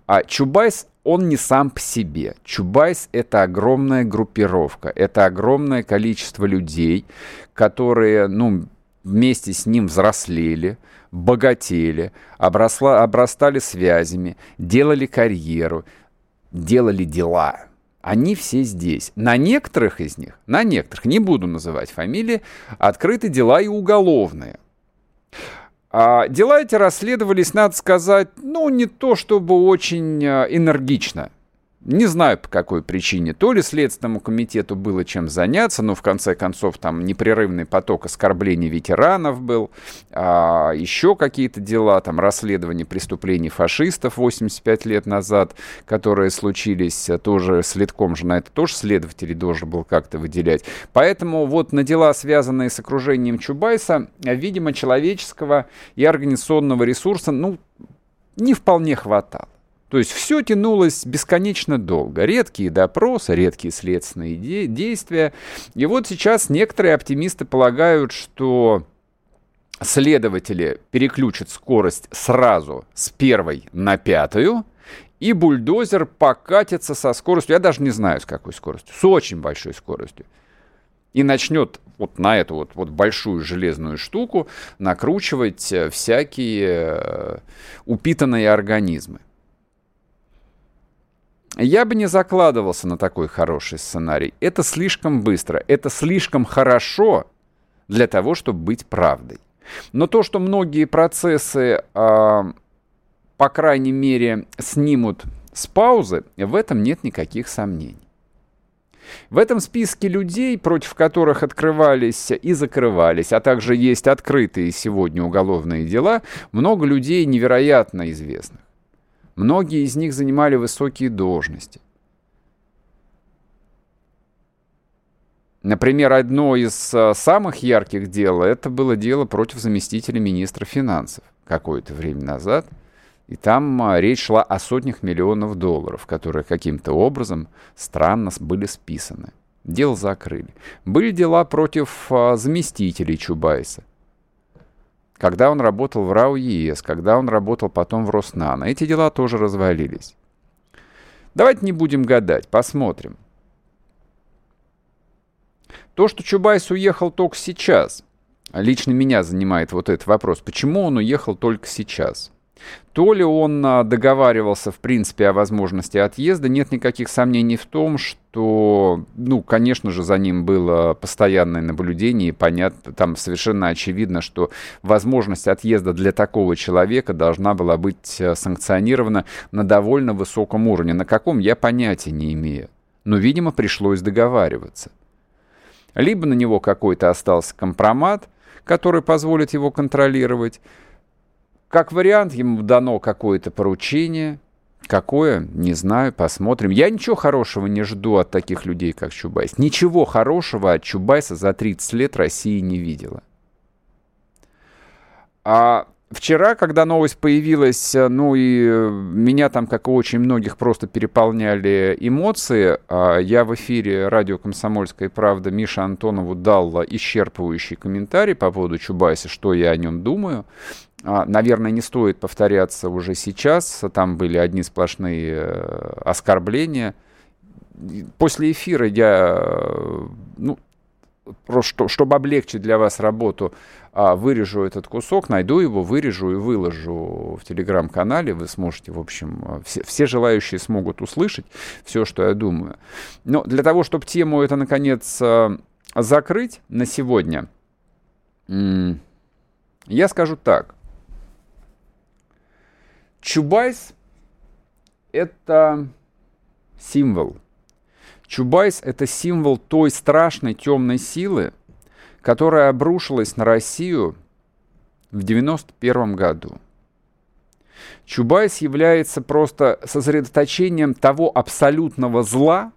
А 0.07 0.23
Чубайс, 0.23 0.87
он 1.05 1.29
не 1.29 1.37
сам 1.37 1.69
по 1.69 1.79
себе. 1.79 2.37
Чубайс— 2.43 3.11
это 3.13 3.43
огромная 3.43 4.05
группировка, 4.05 4.91
это 4.95 5.27
огромное 5.27 5.83
количество 5.83 6.47
людей, 6.47 7.05
которые, 7.53 8.29
ну, 8.29 8.65
вместе 9.05 9.53
с 9.53 9.67
ним 9.67 9.89
взрослели, 9.89 10.79
богатели, 11.13 12.13
обросла, 12.39 13.03
обрастали 13.03 13.59
связями, 13.59 14.39
делали 14.57 15.05
карьеру, 15.05 15.85
делали 16.53 17.05
дела. 17.05 17.67
Они 18.01 18.35
все 18.35 18.63
здесь. 18.63 19.13
На 19.17 19.37
некоторых 19.37 20.01
из 20.01 20.17
них, 20.17 20.39
на 20.47 20.63
некоторых, 20.63 21.07
не 21.07 21.19
буду 21.19 21.47
называть 21.47 21.91
фамилии, 21.91 22.43
открыты 22.79 23.29
дела 23.29 23.61
и 23.61 23.67
уголовные. 23.67 24.59
А 25.91 26.29
дела 26.29 26.61
эти 26.61 26.75
расследовались, 26.75 27.55
надо 27.55 27.75
сказать, 27.75 28.29
ну, 28.37 28.69
не 28.69 28.87
то 28.87 29.17
чтобы 29.17 29.55
очень 29.65 30.25
а, 30.25 30.45
энергично. 30.45 31.31
Не 31.89 32.07
знаю 32.07 32.37
по 32.37 32.49
какой 32.49 32.83
причине. 32.83 33.33
То 33.33 33.53
ли 33.53 33.63
Следственному 33.63 34.19
комитету 34.19 34.75
было 34.75 35.05
чем 35.05 35.29
заняться, 35.29 35.85
но 35.85 35.95
в 35.95 36.03
конце 36.03 36.35
концов 36.35 36.79
там 36.79 37.05
непрерывный 37.05 37.65
поток 37.65 38.07
оскорблений 38.07 38.69
ветеранов 38.69 39.41
был, 39.41 39.71
а, 40.11 40.73
еще 40.73 41.15
какие-то 41.15 41.61
дела, 41.61 42.01
там 42.01 42.19
расследование 42.19 42.85
преступлений 42.85 43.51
фашистов 43.51 44.17
85 44.17 44.85
лет 44.85 45.07
назад, 45.07 45.55
которые 45.85 46.31
случились 46.31 47.09
а, 47.09 47.19
тоже 47.19 47.63
следком 47.63 48.17
же 48.17 48.27
на 48.27 48.39
это 48.39 48.51
тоже 48.51 48.75
следователь 48.75 49.33
должен 49.37 49.71
был 49.71 49.85
как-то 49.85 50.19
выделять. 50.19 50.65
Поэтому 50.93 51.47
вот 51.47 51.73
на 51.73 51.85
дела, 51.85 52.13
связанные 52.15 52.69
с 52.69 52.81
окружением 52.81 53.39
Чубайса, 53.39 54.09
видимо, 54.25 54.73
человеческого 54.73 55.67
и 55.95 56.05
организационного 56.05 56.83
ресурса, 56.83 57.31
ну, 57.31 57.59
не 58.35 58.55
вполне 58.55 58.97
хватало. 58.97 59.47
То 59.89 59.99
есть 59.99 60.11
все 60.11 60.43
тянулось 60.43 61.07
бесконечно 61.07 61.79
долго. 61.79 62.25
Редкие 62.25 62.71
допросы, 62.71 63.35
редкие 63.35 63.71
следственные 63.73 64.37
де- 64.37 64.67
действия. 64.67 65.33
И 65.75 65.87
вот 65.87 66.09
сейчас 66.09 66.51
некоторые 66.51 66.95
оптимисты 66.95 67.45
полагают, 67.45 68.11
что 68.11 68.85
следователи 69.81 70.81
переключат 70.91 71.51
скорость 71.51 72.09
сразу 72.11 72.85
с 72.95 73.11
первой 73.11 73.69
на 73.73 73.97
пятую, 73.97 74.65
и 75.21 75.33
бульдозер 75.33 76.05
покатится 76.07 76.95
со 76.95 77.13
скоростью, 77.13 77.55
я 77.55 77.59
даже 77.59 77.83
не 77.83 77.91
знаю 77.91 78.21
с 78.21 78.27
какой 78.27 78.53
скоростью, 78.53 78.95
с 78.95 79.05
очень 79.05 79.41
большой 79.41 79.73
скоростью. 79.75 80.27
и 81.13 81.23
начнет 81.23 81.81
вот 81.97 82.19
на 82.19 82.37
эту 82.39 82.57
вот, 82.57 82.73
вот 82.75 82.91
большую 82.91 83.41
железную 83.41 83.97
штуку 83.97 84.49
накручивать 84.79 85.73
э, 85.73 85.89
всякие 85.89 87.01
э, 87.01 87.39
упитанные 87.87 88.51
организмы. 88.51 89.21
Я 91.57 91.87
бы 91.87 91.95
не 91.95 92.07
закладывался 92.07 92.87
на 92.87 92.99
такой 92.99 93.29
хороший 93.29 93.79
сценарий. 93.79 94.35
Это 94.41 94.63
слишком 94.63 95.23
быстро, 95.23 95.65
это 95.67 95.89
слишком 95.89 96.45
хорошо 96.45 97.27
для 97.89 98.07
того, 98.07 98.35
чтобы 98.35 98.59
быть 98.59 98.85
правдой. 98.85 99.39
Но 99.93 100.07
то, 100.07 100.23
что 100.23 100.39
многие 100.39 100.85
процессы, 100.85 101.83
а, 101.95 102.53
по 103.39 103.49
крайней 103.49 103.93
мере, 103.93 104.47
снимут 104.59 105.25
с 105.55 105.67
паузы, 105.67 106.25
в 106.37 106.55
этом 106.55 106.83
нет 106.83 107.03
никаких 107.05 107.49
сомнений. 107.49 107.97
В 109.31 109.39
этом 109.39 109.61
списке 109.61 110.09
людей, 110.09 110.59
против 110.59 110.95
которых 110.95 111.43
открывались 111.43 112.31
и 112.31 112.53
закрывались, 112.53 113.33
а 113.33 113.41
также 113.41 113.75
есть 113.77 114.09
открытые 114.09 114.73
сегодня 114.73 115.23
уголовные 115.23 115.87
дела, 115.87 116.23
много 116.53 116.85
людей 116.85 117.25
невероятно 117.25 118.11
известных. 118.11 118.66
Многие 119.37 119.85
из 119.85 119.97
них 119.97 120.15
занимали 120.15 120.57
высокие 120.57 121.11
должности. 121.11 121.81
Например, 125.63 126.13
одно 126.13 126.57
из 126.57 126.95
а, 126.95 127.13
самых 127.13 127.57
ярких 127.57 128.09
дел, 128.09 128.41
это 128.43 128.71
было 128.71 128.97
дело 128.97 129.27
против 129.27 129.59
заместителя 129.59 130.21
министра 130.21 130.65
финансов 130.65 131.25
какое-то 131.45 131.93
время 131.93 132.23
назад. 132.23 132.67
И 133.27 133.37
там 133.37 133.83
а, 133.83 134.01
речь 134.01 134.23
шла 134.23 134.43
о 134.43 134.59
сотнях 134.59 135.03
миллионов 135.03 135.57
долларов, 135.57 136.07
которые 136.07 136.45
каким-то 136.45 136.93
образом 136.93 137.49
странно 137.75 138.31
были 138.41 138.65
списаны. 138.67 139.33
Дело 139.65 139.97
закрыли. 139.97 140.55
Были 140.85 141.11
дела 141.11 141.45
против 141.45 142.07
а, 142.11 142.37
заместителей 142.37 143.19
Чубайса 143.19 143.83
когда 145.17 145.51
он 145.51 145.61
работал 145.61 146.05
в 146.05 146.13
РАО 146.13 146.37
ЕС, 146.37 146.83
когда 146.83 147.19
он 147.19 147.29
работал 147.29 147.69
потом 147.69 148.05
в 148.05 148.11
Роснано. 148.11 148.65
Эти 148.65 148.87
дела 148.87 149.11
тоже 149.11 149.39
развалились. 149.39 150.15
Давайте 151.35 151.65
не 151.65 151.73
будем 151.73 152.03
гадать, 152.03 152.49
посмотрим. 152.49 153.17
То, 155.95 156.09
что 156.09 156.23
Чубайс 156.23 156.71
уехал 156.71 157.11
только 157.11 157.37
сейчас, 157.37 158.05
лично 158.53 158.93
меня 158.93 159.23
занимает 159.23 159.73
вот 159.73 159.89
этот 159.89 160.07
вопрос. 160.07 160.41
Почему 160.41 160.83
он 160.83 160.99
уехал 160.99 161.35
только 161.35 161.67
сейчас? 161.67 162.33
То 162.93 163.13
ли 163.13 163.23
он 163.23 163.65
а, 163.65 163.85
договаривался, 163.85 164.71
в 164.71 164.79
принципе, 164.79 165.29
о 165.29 165.33
возможности 165.33 165.99
отъезда, 165.99 166.49
нет 166.49 166.73
никаких 166.73 167.09
сомнений 167.09 167.57
в 167.57 167.67
том, 167.67 167.99
что, 167.99 169.05
ну, 169.15 169.43
конечно 169.43 169.91
же, 169.91 170.03
за 170.03 170.17
ним 170.17 170.47
было 170.47 170.95
постоянное 170.95 171.61
наблюдение, 171.61 172.31
и 172.31 172.33
понятно, 172.33 172.93
там 172.95 173.17
совершенно 173.17 173.69
очевидно, 173.69 174.23
что 174.23 174.51
возможность 174.83 175.47
отъезда 175.47 175.93
для 175.93 176.13
такого 176.13 176.57
человека 176.57 177.13
должна 177.13 177.55
была 177.55 177.77
быть 177.77 178.17
э, 178.19 178.35
санкционирована 178.35 179.27
на 179.53 179.65
довольно 179.65 180.15
высоком 180.15 180.67
уровне. 180.67 180.95
На 180.95 181.05
каком, 181.05 181.39
я 181.39 181.55
понятия 181.55 182.13
не 182.13 182.33
имею. 182.33 182.71
Но, 183.05 183.19
видимо, 183.19 183.53
пришлось 183.53 184.01
договариваться. 184.01 184.91
Либо 185.95 186.27
на 186.27 186.35
него 186.35 186.61
какой-то 186.61 187.11
остался 187.11 187.55
компромат, 187.55 188.29
который 188.65 189.01
позволит 189.01 189.53
его 189.53 189.71
контролировать, 189.71 190.61
как 191.69 191.93
вариант, 191.93 192.33
ему 192.35 192.63
дано 192.63 192.99
какое-то 192.99 193.51
поручение. 193.51 194.39
Какое? 194.87 195.41
Не 195.53 195.75
знаю, 195.75 196.13
посмотрим. 196.13 196.71
Я 196.71 196.91
ничего 196.91 197.17
хорошего 197.17 197.67
не 197.67 197.83
жду 197.83 198.17
от 198.17 198.31
таких 198.31 198.67
людей, 198.67 198.93
как 198.93 199.13
Чубайс. 199.13 199.59
Ничего 199.59 200.05
хорошего 200.05 200.73
от 200.73 200.83
Чубайса 200.83 201.35
за 201.35 201.53
30 201.53 201.93
лет 201.95 202.17
России 202.17 202.61
не 202.61 202.79
видела. 202.79 203.23
А 205.43 205.89
вчера, 206.11 206.55
когда 206.55 206.85
новость 206.85 207.19
появилась, 207.19 207.95
ну 207.95 208.37
и 208.37 208.69
меня 208.69 209.49
там, 209.49 209.67
как 209.67 209.89
и 209.89 209.91
очень 209.91 210.21
многих, 210.21 210.57
просто 210.57 210.87
переполняли 210.87 211.97
эмоции, 211.99 212.79
а 212.89 213.19
я 213.19 213.45
в 213.45 213.55
эфире 213.55 214.07
радио 214.07 214.39
«Комсомольская 214.39 215.09
правда» 215.09 215.51
Миша 215.51 215.83
Антонову 215.83 216.37
дал 216.37 216.83
исчерпывающий 216.85 217.77
комментарий 217.77 218.37
по 218.37 218.53
поводу 218.53 218.79
Чубайса, 218.79 219.29
что 219.29 219.53
я 219.53 219.71
о 219.71 219.77
нем 219.77 220.03
думаю. 220.03 220.45
А, 221.07 221.25
наверное, 221.25 221.71
не 221.71 221.81
стоит 221.81 222.19
повторяться 222.19 222.89
уже 222.89 223.15
сейчас. 223.15 223.85
Там 223.95 224.17
были 224.17 224.39
одни 224.39 224.65
сплошные 224.65 225.35
э, 225.37 225.93
оскорбления. 226.05 226.97
После 228.19 228.51
эфира 228.51 228.89
я, 228.89 229.37
э, 229.39 230.07
ну, 230.37 230.59
просто, 231.47 231.87
чтобы 231.87 232.17
облегчить 232.17 232.61
для 232.61 232.77
вас 232.77 232.99
работу, 232.99 233.55
а, 233.93 234.17
вырежу 234.17 234.65
этот 234.65 234.89
кусок, 234.89 235.29
найду 235.29 235.61
его, 235.61 235.85
вырежу 235.85 236.33
и 236.33 236.35
выложу 236.35 237.39
в 237.41 237.45
телеграм-канале. 237.45 238.35
Вы 238.35 238.49
сможете, 238.49 238.91
в 238.91 238.99
общем, 238.99 239.45
э, 239.47 239.61
все, 239.65 239.85
все 239.85 240.07
желающие 240.07 240.59
смогут 240.59 241.03
услышать 241.03 241.47
все, 241.85 242.05
что 242.05 242.25
я 242.25 242.35
думаю. 242.35 242.79
Но 243.23 243.45
для 243.45 243.63
того, 243.63 243.85
чтобы 243.85 244.07
тему 244.07 244.43
это, 244.43 244.57
наконец, 244.57 245.23
закрыть 245.95 246.61
на 246.69 246.85
сегодня, 246.85 247.47
я 248.49 250.09
скажу 250.09 250.37
так. 250.37 250.76
Чубайс— 253.21 253.95
это 255.13 255.89
символ. 256.79 257.37
Чубайс— 258.27 258.81
это 258.85 259.07
символ 259.07 259.57
той 259.59 259.91
страшной 259.91 260.55
темной 260.55 260.99
силы, 260.99 261.53
которая 262.21 262.71
обрушилась 262.71 263.37
на 263.37 263.45
Россию 263.45 264.17
в 265.11 265.23
91 265.23 266.17
году. 266.17 266.59
Чубайс 268.05 268.59
является 268.59 269.21
просто 269.23 269.79
сосредоточением 269.85 270.95
того 270.95 271.31
абсолютного 271.33 272.23
зла, 272.23 272.73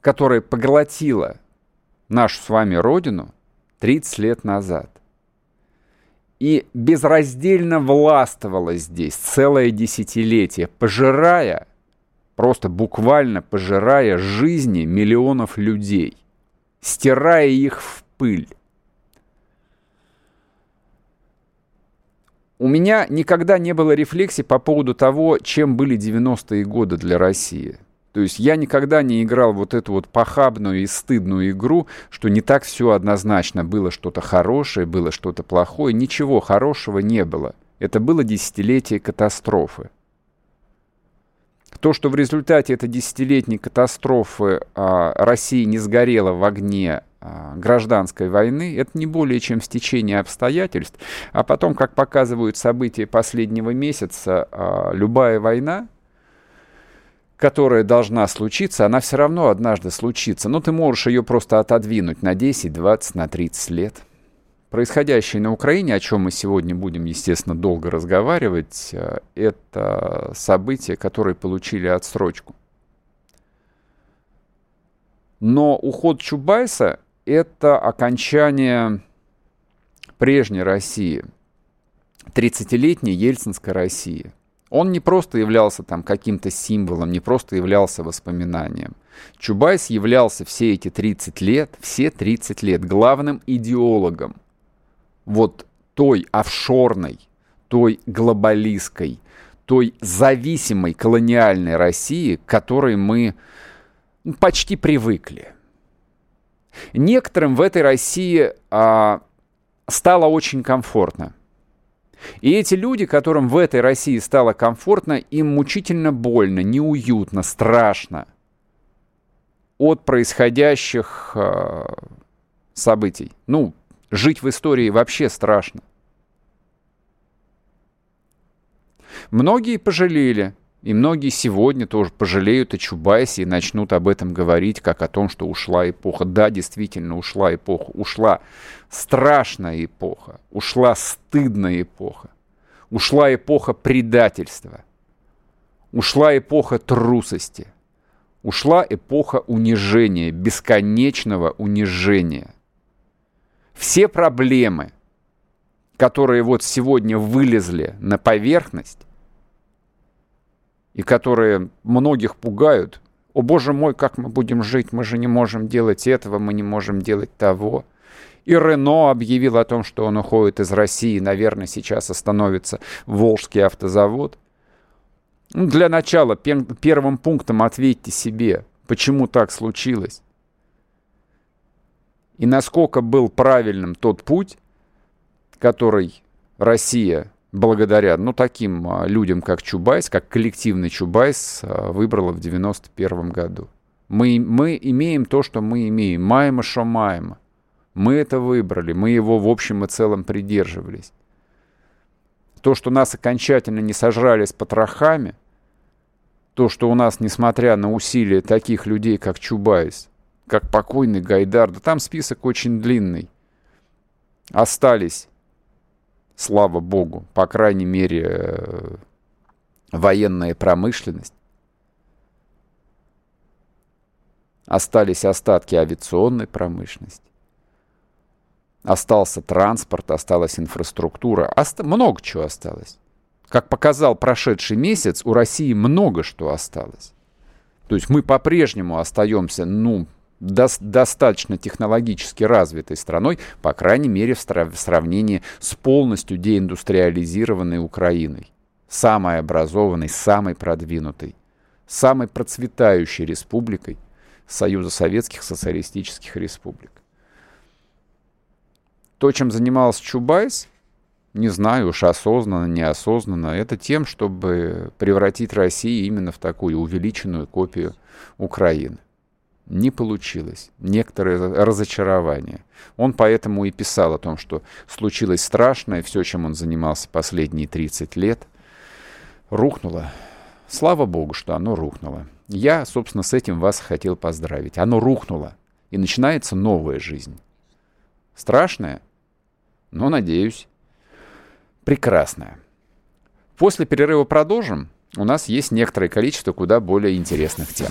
которое 0.00 0.40
поглотило 0.40 1.38
нашу 2.08 2.40
с 2.40 2.48
вами 2.48 2.74
Родину 2.74 3.34
30 3.80 4.18
лет 4.18 4.44
назад 4.44 4.90
и 6.40 6.66
безраздельно 6.72 7.80
властвовала 7.80 8.76
здесь 8.76 9.14
целое 9.14 9.70
десятилетие, 9.70 10.68
пожирая, 10.68 11.66
просто 12.36 12.68
буквально 12.68 13.42
пожирая 13.42 14.18
жизни 14.18 14.84
миллионов 14.84 15.58
людей, 15.58 16.16
стирая 16.80 17.48
их 17.48 17.82
в 17.82 18.04
пыль. 18.16 18.48
У 22.60 22.66
меня 22.66 23.06
никогда 23.08 23.58
не 23.58 23.72
было 23.72 23.92
рефлексии 23.92 24.42
по 24.42 24.58
поводу 24.58 24.94
того, 24.94 25.38
чем 25.38 25.76
были 25.76 25.96
90-е 25.96 26.64
годы 26.64 26.96
для 26.96 27.18
России– 27.18 27.78
то 28.18 28.22
есть 28.22 28.40
я 28.40 28.56
никогда 28.56 29.00
не 29.02 29.22
играл 29.22 29.52
вот 29.52 29.74
эту 29.74 29.92
вот 29.92 30.08
похабную 30.08 30.82
и 30.82 30.86
стыдную 30.86 31.52
игру, 31.52 31.86
что 32.10 32.28
не 32.28 32.40
так 32.40 32.64
все 32.64 32.90
однозначно. 32.90 33.64
Было 33.64 33.92
что-то 33.92 34.20
хорошее, 34.20 34.86
было 34.86 35.12
что-то 35.12 35.44
плохое. 35.44 35.94
Ничего 35.94 36.40
хорошего 36.40 36.98
не 36.98 37.24
было. 37.24 37.54
Это 37.78 38.00
было 38.00 38.24
десятилетие 38.24 38.98
катастрофы. 38.98 39.90
То, 41.78 41.92
что 41.92 42.08
в 42.08 42.16
результате 42.16 42.72
этой 42.72 42.88
десятилетней 42.88 43.58
катастрофы 43.58 44.62
а, 44.74 45.12
Россия 45.14 45.64
не 45.64 45.78
сгорела 45.78 46.32
в 46.32 46.42
огне 46.42 47.02
а, 47.20 47.54
гражданской 47.54 48.30
войны, 48.30 48.76
это 48.76 48.98
не 48.98 49.06
более 49.06 49.38
чем 49.38 49.60
стечение 49.60 50.18
обстоятельств. 50.18 50.98
А 51.30 51.44
потом, 51.44 51.76
как 51.76 51.94
показывают 51.94 52.56
события 52.56 53.06
последнего 53.06 53.70
месяца, 53.70 54.48
а, 54.50 54.90
любая 54.92 55.38
война, 55.38 55.86
которая 57.38 57.84
должна 57.84 58.26
случиться, 58.26 58.84
она 58.84 58.98
все 59.00 59.16
равно 59.16 59.48
однажды 59.48 59.90
случится. 59.90 60.48
Но 60.48 60.60
ты 60.60 60.72
можешь 60.72 61.06
ее 61.06 61.22
просто 61.22 61.60
отодвинуть 61.60 62.20
на 62.20 62.34
10, 62.34 62.72
20, 62.72 63.14
на 63.14 63.28
30 63.28 63.70
лет. 63.70 63.94
Происходящее 64.70 65.40
на 65.40 65.52
Украине, 65.52 65.94
о 65.94 66.00
чем 66.00 66.22
мы 66.22 66.30
сегодня 66.30 66.74
будем, 66.74 67.04
естественно, 67.04 67.56
долго 67.56 67.90
разговаривать, 67.90 68.90
э, 68.92 69.20
это 69.34 70.32
события, 70.34 70.96
которые 70.96 71.34
получили 71.34 71.86
отсрочку. 71.86 72.54
Но 75.40 75.76
уход 75.76 76.20
Чубайса– 76.20 76.98
это 77.24 77.78
окончание 77.78 79.00
прежней 80.18 80.64
России, 80.64 81.24
30-летней 82.34 83.12
ельцинской 83.12 83.72
России– 83.72 84.32
он 84.70 84.92
не 84.92 85.00
просто 85.00 85.38
являлся 85.38 85.82
там 85.82 86.02
каким-то 86.02 86.50
символом, 86.50 87.10
не 87.10 87.20
просто 87.20 87.56
являлся 87.56 88.02
воспоминанием. 88.02 88.94
Чубайс 89.38 89.86
являлся 89.86 90.44
все 90.44 90.74
эти 90.74 90.90
30 90.90 91.40
лет, 91.40 91.74
все 91.80 92.10
30 92.10 92.62
лет 92.62 92.84
главным 92.84 93.42
идеологом 93.46 94.36
вот 95.28 95.66
той 95.94 96.26
офшорной, 96.32 97.18
той 97.68 98.00
глобалистской, 98.06 99.20
той 99.66 99.94
зависимой 100.00 100.94
колониальной 100.94 101.76
России, 101.76 102.36
к 102.36 102.46
которой 102.46 102.96
мы 102.96 103.34
почти 104.40 104.74
привыкли. 104.74 105.52
Некоторым 106.94 107.56
в 107.56 107.60
этой 107.60 107.82
России 107.82 108.52
а, 108.70 109.20
стало 109.86 110.26
очень 110.26 110.62
комфортно. 110.62 111.34
И 112.40 112.52
эти 112.52 112.74
люди, 112.74 113.06
которым 113.06 113.48
в 113.48 113.56
этой 113.56 113.80
России 113.80 114.18
стало 114.18 114.52
комфортно, 114.52 115.14
им 115.14 115.54
мучительно 115.54 116.12
больно, 116.12 116.60
неуютно, 116.60 117.42
страшно 117.42 118.26
от 119.78 120.04
происходящих 120.04 121.32
э, 121.36 121.86
событий. 122.74 123.32
Ну, 123.46 123.74
жить 124.10 124.42
в 124.42 124.48
истории 124.48 124.90
вообще 124.90 125.28
страшно. 125.28 125.80
Многие 129.30 129.76
пожалели, 129.76 130.54
и 130.82 130.94
многие 130.94 131.30
сегодня 131.30 131.86
тоже 131.86 132.12
пожалеют 132.12 132.72
о 132.72 132.78
Чубайсе 132.78 133.42
и 133.42 133.46
начнут 133.46 133.92
об 133.92 134.06
этом 134.06 134.32
говорить, 134.32 134.80
как 134.80 135.02
о 135.02 135.08
том, 135.08 135.28
что 135.28 135.46
ушла 135.46 135.90
эпоха. 135.90 136.24
Да, 136.24 136.50
действительно, 136.50 137.18
ушла 137.18 137.54
эпоха. 137.54 137.90
Ушла 137.94 138.40
страшная 138.88 139.84
эпоха. 139.84 140.40
Ушла 140.52 140.94
стыдная 140.94 141.82
эпоха. 141.82 142.30
Ушла 142.90 143.34
эпоха 143.34 143.72
предательства. 143.72 144.84
Ушла 145.90 146.38
эпоха 146.38 146.78
трусости. 146.78 147.66
Ушла 148.44 148.86
эпоха 148.88 149.38
унижения, 149.48 150.30
бесконечного 150.30 151.50
унижения. 151.58 152.54
Все 153.74 154.06
проблемы, 154.06 154.92
которые 155.96 156.44
вот 156.44 156.62
сегодня 156.62 157.18
вылезли 157.18 157.96
на 157.98 158.16
поверхность, 158.16 159.07
и 160.98 161.02
которые 161.02 161.68
многих 161.84 162.34
пугают. 162.34 163.00
О 163.32 163.42
боже 163.42 163.72
мой, 163.72 163.94
как 163.94 164.18
мы 164.18 164.28
будем 164.28 164.64
жить, 164.64 164.92
мы 164.92 165.04
же 165.04 165.16
не 165.16 165.28
можем 165.28 165.68
делать 165.68 166.08
этого, 166.08 166.40
мы 166.40 166.52
не 166.52 166.64
можем 166.64 167.00
делать 167.00 167.30
того. 167.36 167.84
И 168.44 168.54
Рено 168.54 169.12
объявил 169.12 169.58
о 169.58 169.64
том, 169.64 169.84
что 169.84 170.06
он 170.06 170.16
уходит 170.16 170.58
из 170.58 170.72
России, 170.72 171.20
наверное, 171.20 171.66
сейчас 171.66 172.10
остановится 172.10 172.80
Волжский 173.06 173.64
автозавод. 173.64 174.38
Ну, 175.54 175.68
для 175.68 175.88
начала 175.88 176.34
первым 176.34 177.16
пунктом 177.16 177.62
ответьте 177.62 178.10
себе, 178.10 178.64
почему 178.88 179.28
так 179.28 179.52
случилось. 179.52 180.20
И 182.38 182.46
насколько 182.46 183.02
был 183.02 183.28
правильным 183.28 183.94
тот 183.94 184.24
путь, 184.24 184.58
который 185.60 186.24
Россия 186.58 187.30
благодаря, 187.58 188.16
ну, 188.16 188.32
таким 188.32 188.88
а, 188.88 189.06
людям, 189.06 189.42
как 189.42 189.62
Чубайс, 189.62 190.08
как 190.08 190.28
коллективный 190.28 190.88
Чубайс, 190.88 191.60
а, 191.62 191.92
выбрала 191.92 192.32
в 192.32 192.40
91 192.40 193.30
году. 193.30 193.68
Мы, 194.08 194.40
мы 194.40 194.78
имеем 194.80 195.26
то, 195.26 195.42
что 195.42 195.60
мы 195.60 195.88
имеем. 195.88 196.22
Маємо 196.22 196.62
шо 196.62 196.84
маємо. 196.84 197.38
Мы 197.94 198.14
это 198.14 198.38
выбрали, 198.38 198.92
мы 198.92 199.10
его 199.10 199.38
в 199.38 199.48
общем 199.48 199.84
и 199.84 199.88
целом 199.88 200.24
придерживались. 200.24 201.12
То, 202.60 202.74
что 202.74 202.90
нас 202.90 203.14
окончательно 203.14 203.80
не 203.80 203.92
сожрали 203.92 204.44
с 204.44 204.52
потрохами, 204.52 205.34
то, 206.54 206.68
что 206.68 206.90
у 206.90 206.94
нас, 206.94 207.20
несмотря 207.20 207.76
на 207.76 207.92
усилия 207.92 208.40
таких 208.40 208.86
людей, 208.86 209.18
как 209.18 209.38
Чубайс, 209.38 210.08
как 210.46 210.70
покойный 210.70 211.20
Гайдар, 211.20 211.70
да 211.70 211.80
там 211.80 211.98
список 211.98 212.44
очень 212.44 212.80
длинный, 212.80 213.28
остались 214.52 215.28
слава 216.38 216.78
богу, 216.78 217.24
по 217.34 217.46
крайней 217.48 217.84
мере, 217.84 218.24
э, 218.24 218.96
военная 219.90 220.54
промышленность. 220.54 221.34
Остались 224.66 225.24
остатки 225.24 225.74
авиационной 225.74 226.46
промышленности. 226.46 227.32
Остался 228.84 229.42
транспорт, 229.42 230.10
осталась 230.12 230.60
инфраструктура. 230.60 231.52
Оста 231.56 231.82
много 231.82 232.22
чего 232.22 232.44
осталось. 232.44 232.98
Как 233.48 233.68
показал 233.68 234.14
прошедший 234.14 234.76
месяц, 234.76 235.22
у 235.24 235.32
России 235.32 235.72
много 235.72 236.22
что 236.22 236.50
осталось. 236.50 237.14
То 237.88 237.96
есть 237.96 238.10
мы 238.10 238.22
по-прежнему 238.22 238.98
остаемся, 238.98 239.64
ну, 239.64 240.06
до, 240.40 240.68
достаточно 240.80 241.58
технологически 241.58 242.44
развитой 242.44 242.96
страной, 242.96 243.38
по 243.62 243.72
крайней 243.72 244.08
мере 244.08 244.34
в, 244.34 244.44
в 244.46 244.76
сравнении 244.76 245.42
с 245.58 245.74
полностью 245.74 246.36
деиндустриализированной 246.36 247.78
Украиной. 247.78 248.52
Самой 248.88 249.38
образованной, 249.38 250.08
самой 250.08 250.54
продвинутой, 250.54 251.34
самой 251.86 252.26
процветающей 252.26 253.24
республикой 253.24 253.98
Союза 254.46 254.88
Советских 254.88 255.42
Социалистических 255.42 256.36
Республик. 256.36 256.90
То, 259.18 259.30
чем 259.32 259.50
занимался 259.50 260.02
Чубайс, 260.02 260.68
не 261.34 261.48
знаю 261.48 261.88
уж 261.88 262.02
осознанно, 262.02 262.66
неосознанно, 262.66 263.48
это 263.48 263.76
тем, 263.76 264.06
чтобы 264.06 264.92
превратить 264.96 265.52
Россию 265.52 266.06
именно 266.06 266.32
в 266.32 266.38
такую 266.38 266.78
увеличенную 266.78 267.46
копию 267.46 267.94
Украины 268.38 268.98
не 269.68 269.90
получилось. 269.90 270.70
Некоторые 270.78 271.38
разочарования. 271.38 272.64
Он 272.96 273.12
поэтому 273.12 273.64
и 273.64 273.70
писал 273.70 274.14
о 274.14 274.18
том, 274.18 274.36
что 274.36 274.62
случилось 274.86 275.42
страшное, 275.42 276.02
все, 276.02 276.22
чем 276.22 276.46
он 276.46 276.54
занимался 276.54 277.08
последние 277.08 277.68
30 277.68 278.16
лет, 278.16 278.46
рухнуло. 279.50 280.10
Слава 280.68 281.06
богу, 281.06 281.34
что 281.34 281.54
оно 281.54 281.74
рухнуло. 281.74 282.26
Я, 282.48 282.84
собственно, 282.86 283.22
с 283.22 283.34
этим 283.34 283.60
вас 283.60 283.78
хотел 283.78 284.16
поздравить. 284.16 284.78
Оно 284.78 285.00
рухнуло, 285.00 285.54
и 285.90 285.98
начинается 285.98 286.56
новая 286.56 286.98
жизнь. 286.98 287.38
Страшная, 288.34 289.02
но, 289.90 290.08
надеюсь, 290.08 290.66
прекрасная. 291.84 292.58
После 293.56 293.86
перерыва 293.86 294.24
продолжим. 294.24 294.88
У 295.16 295.24
нас 295.24 295.46
есть 295.46 295.72
некоторое 295.72 296.08
количество 296.08 296.52
куда 296.52 296.80
более 296.80 297.16
интересных 297.16 297.74
тем. 297.74 297.90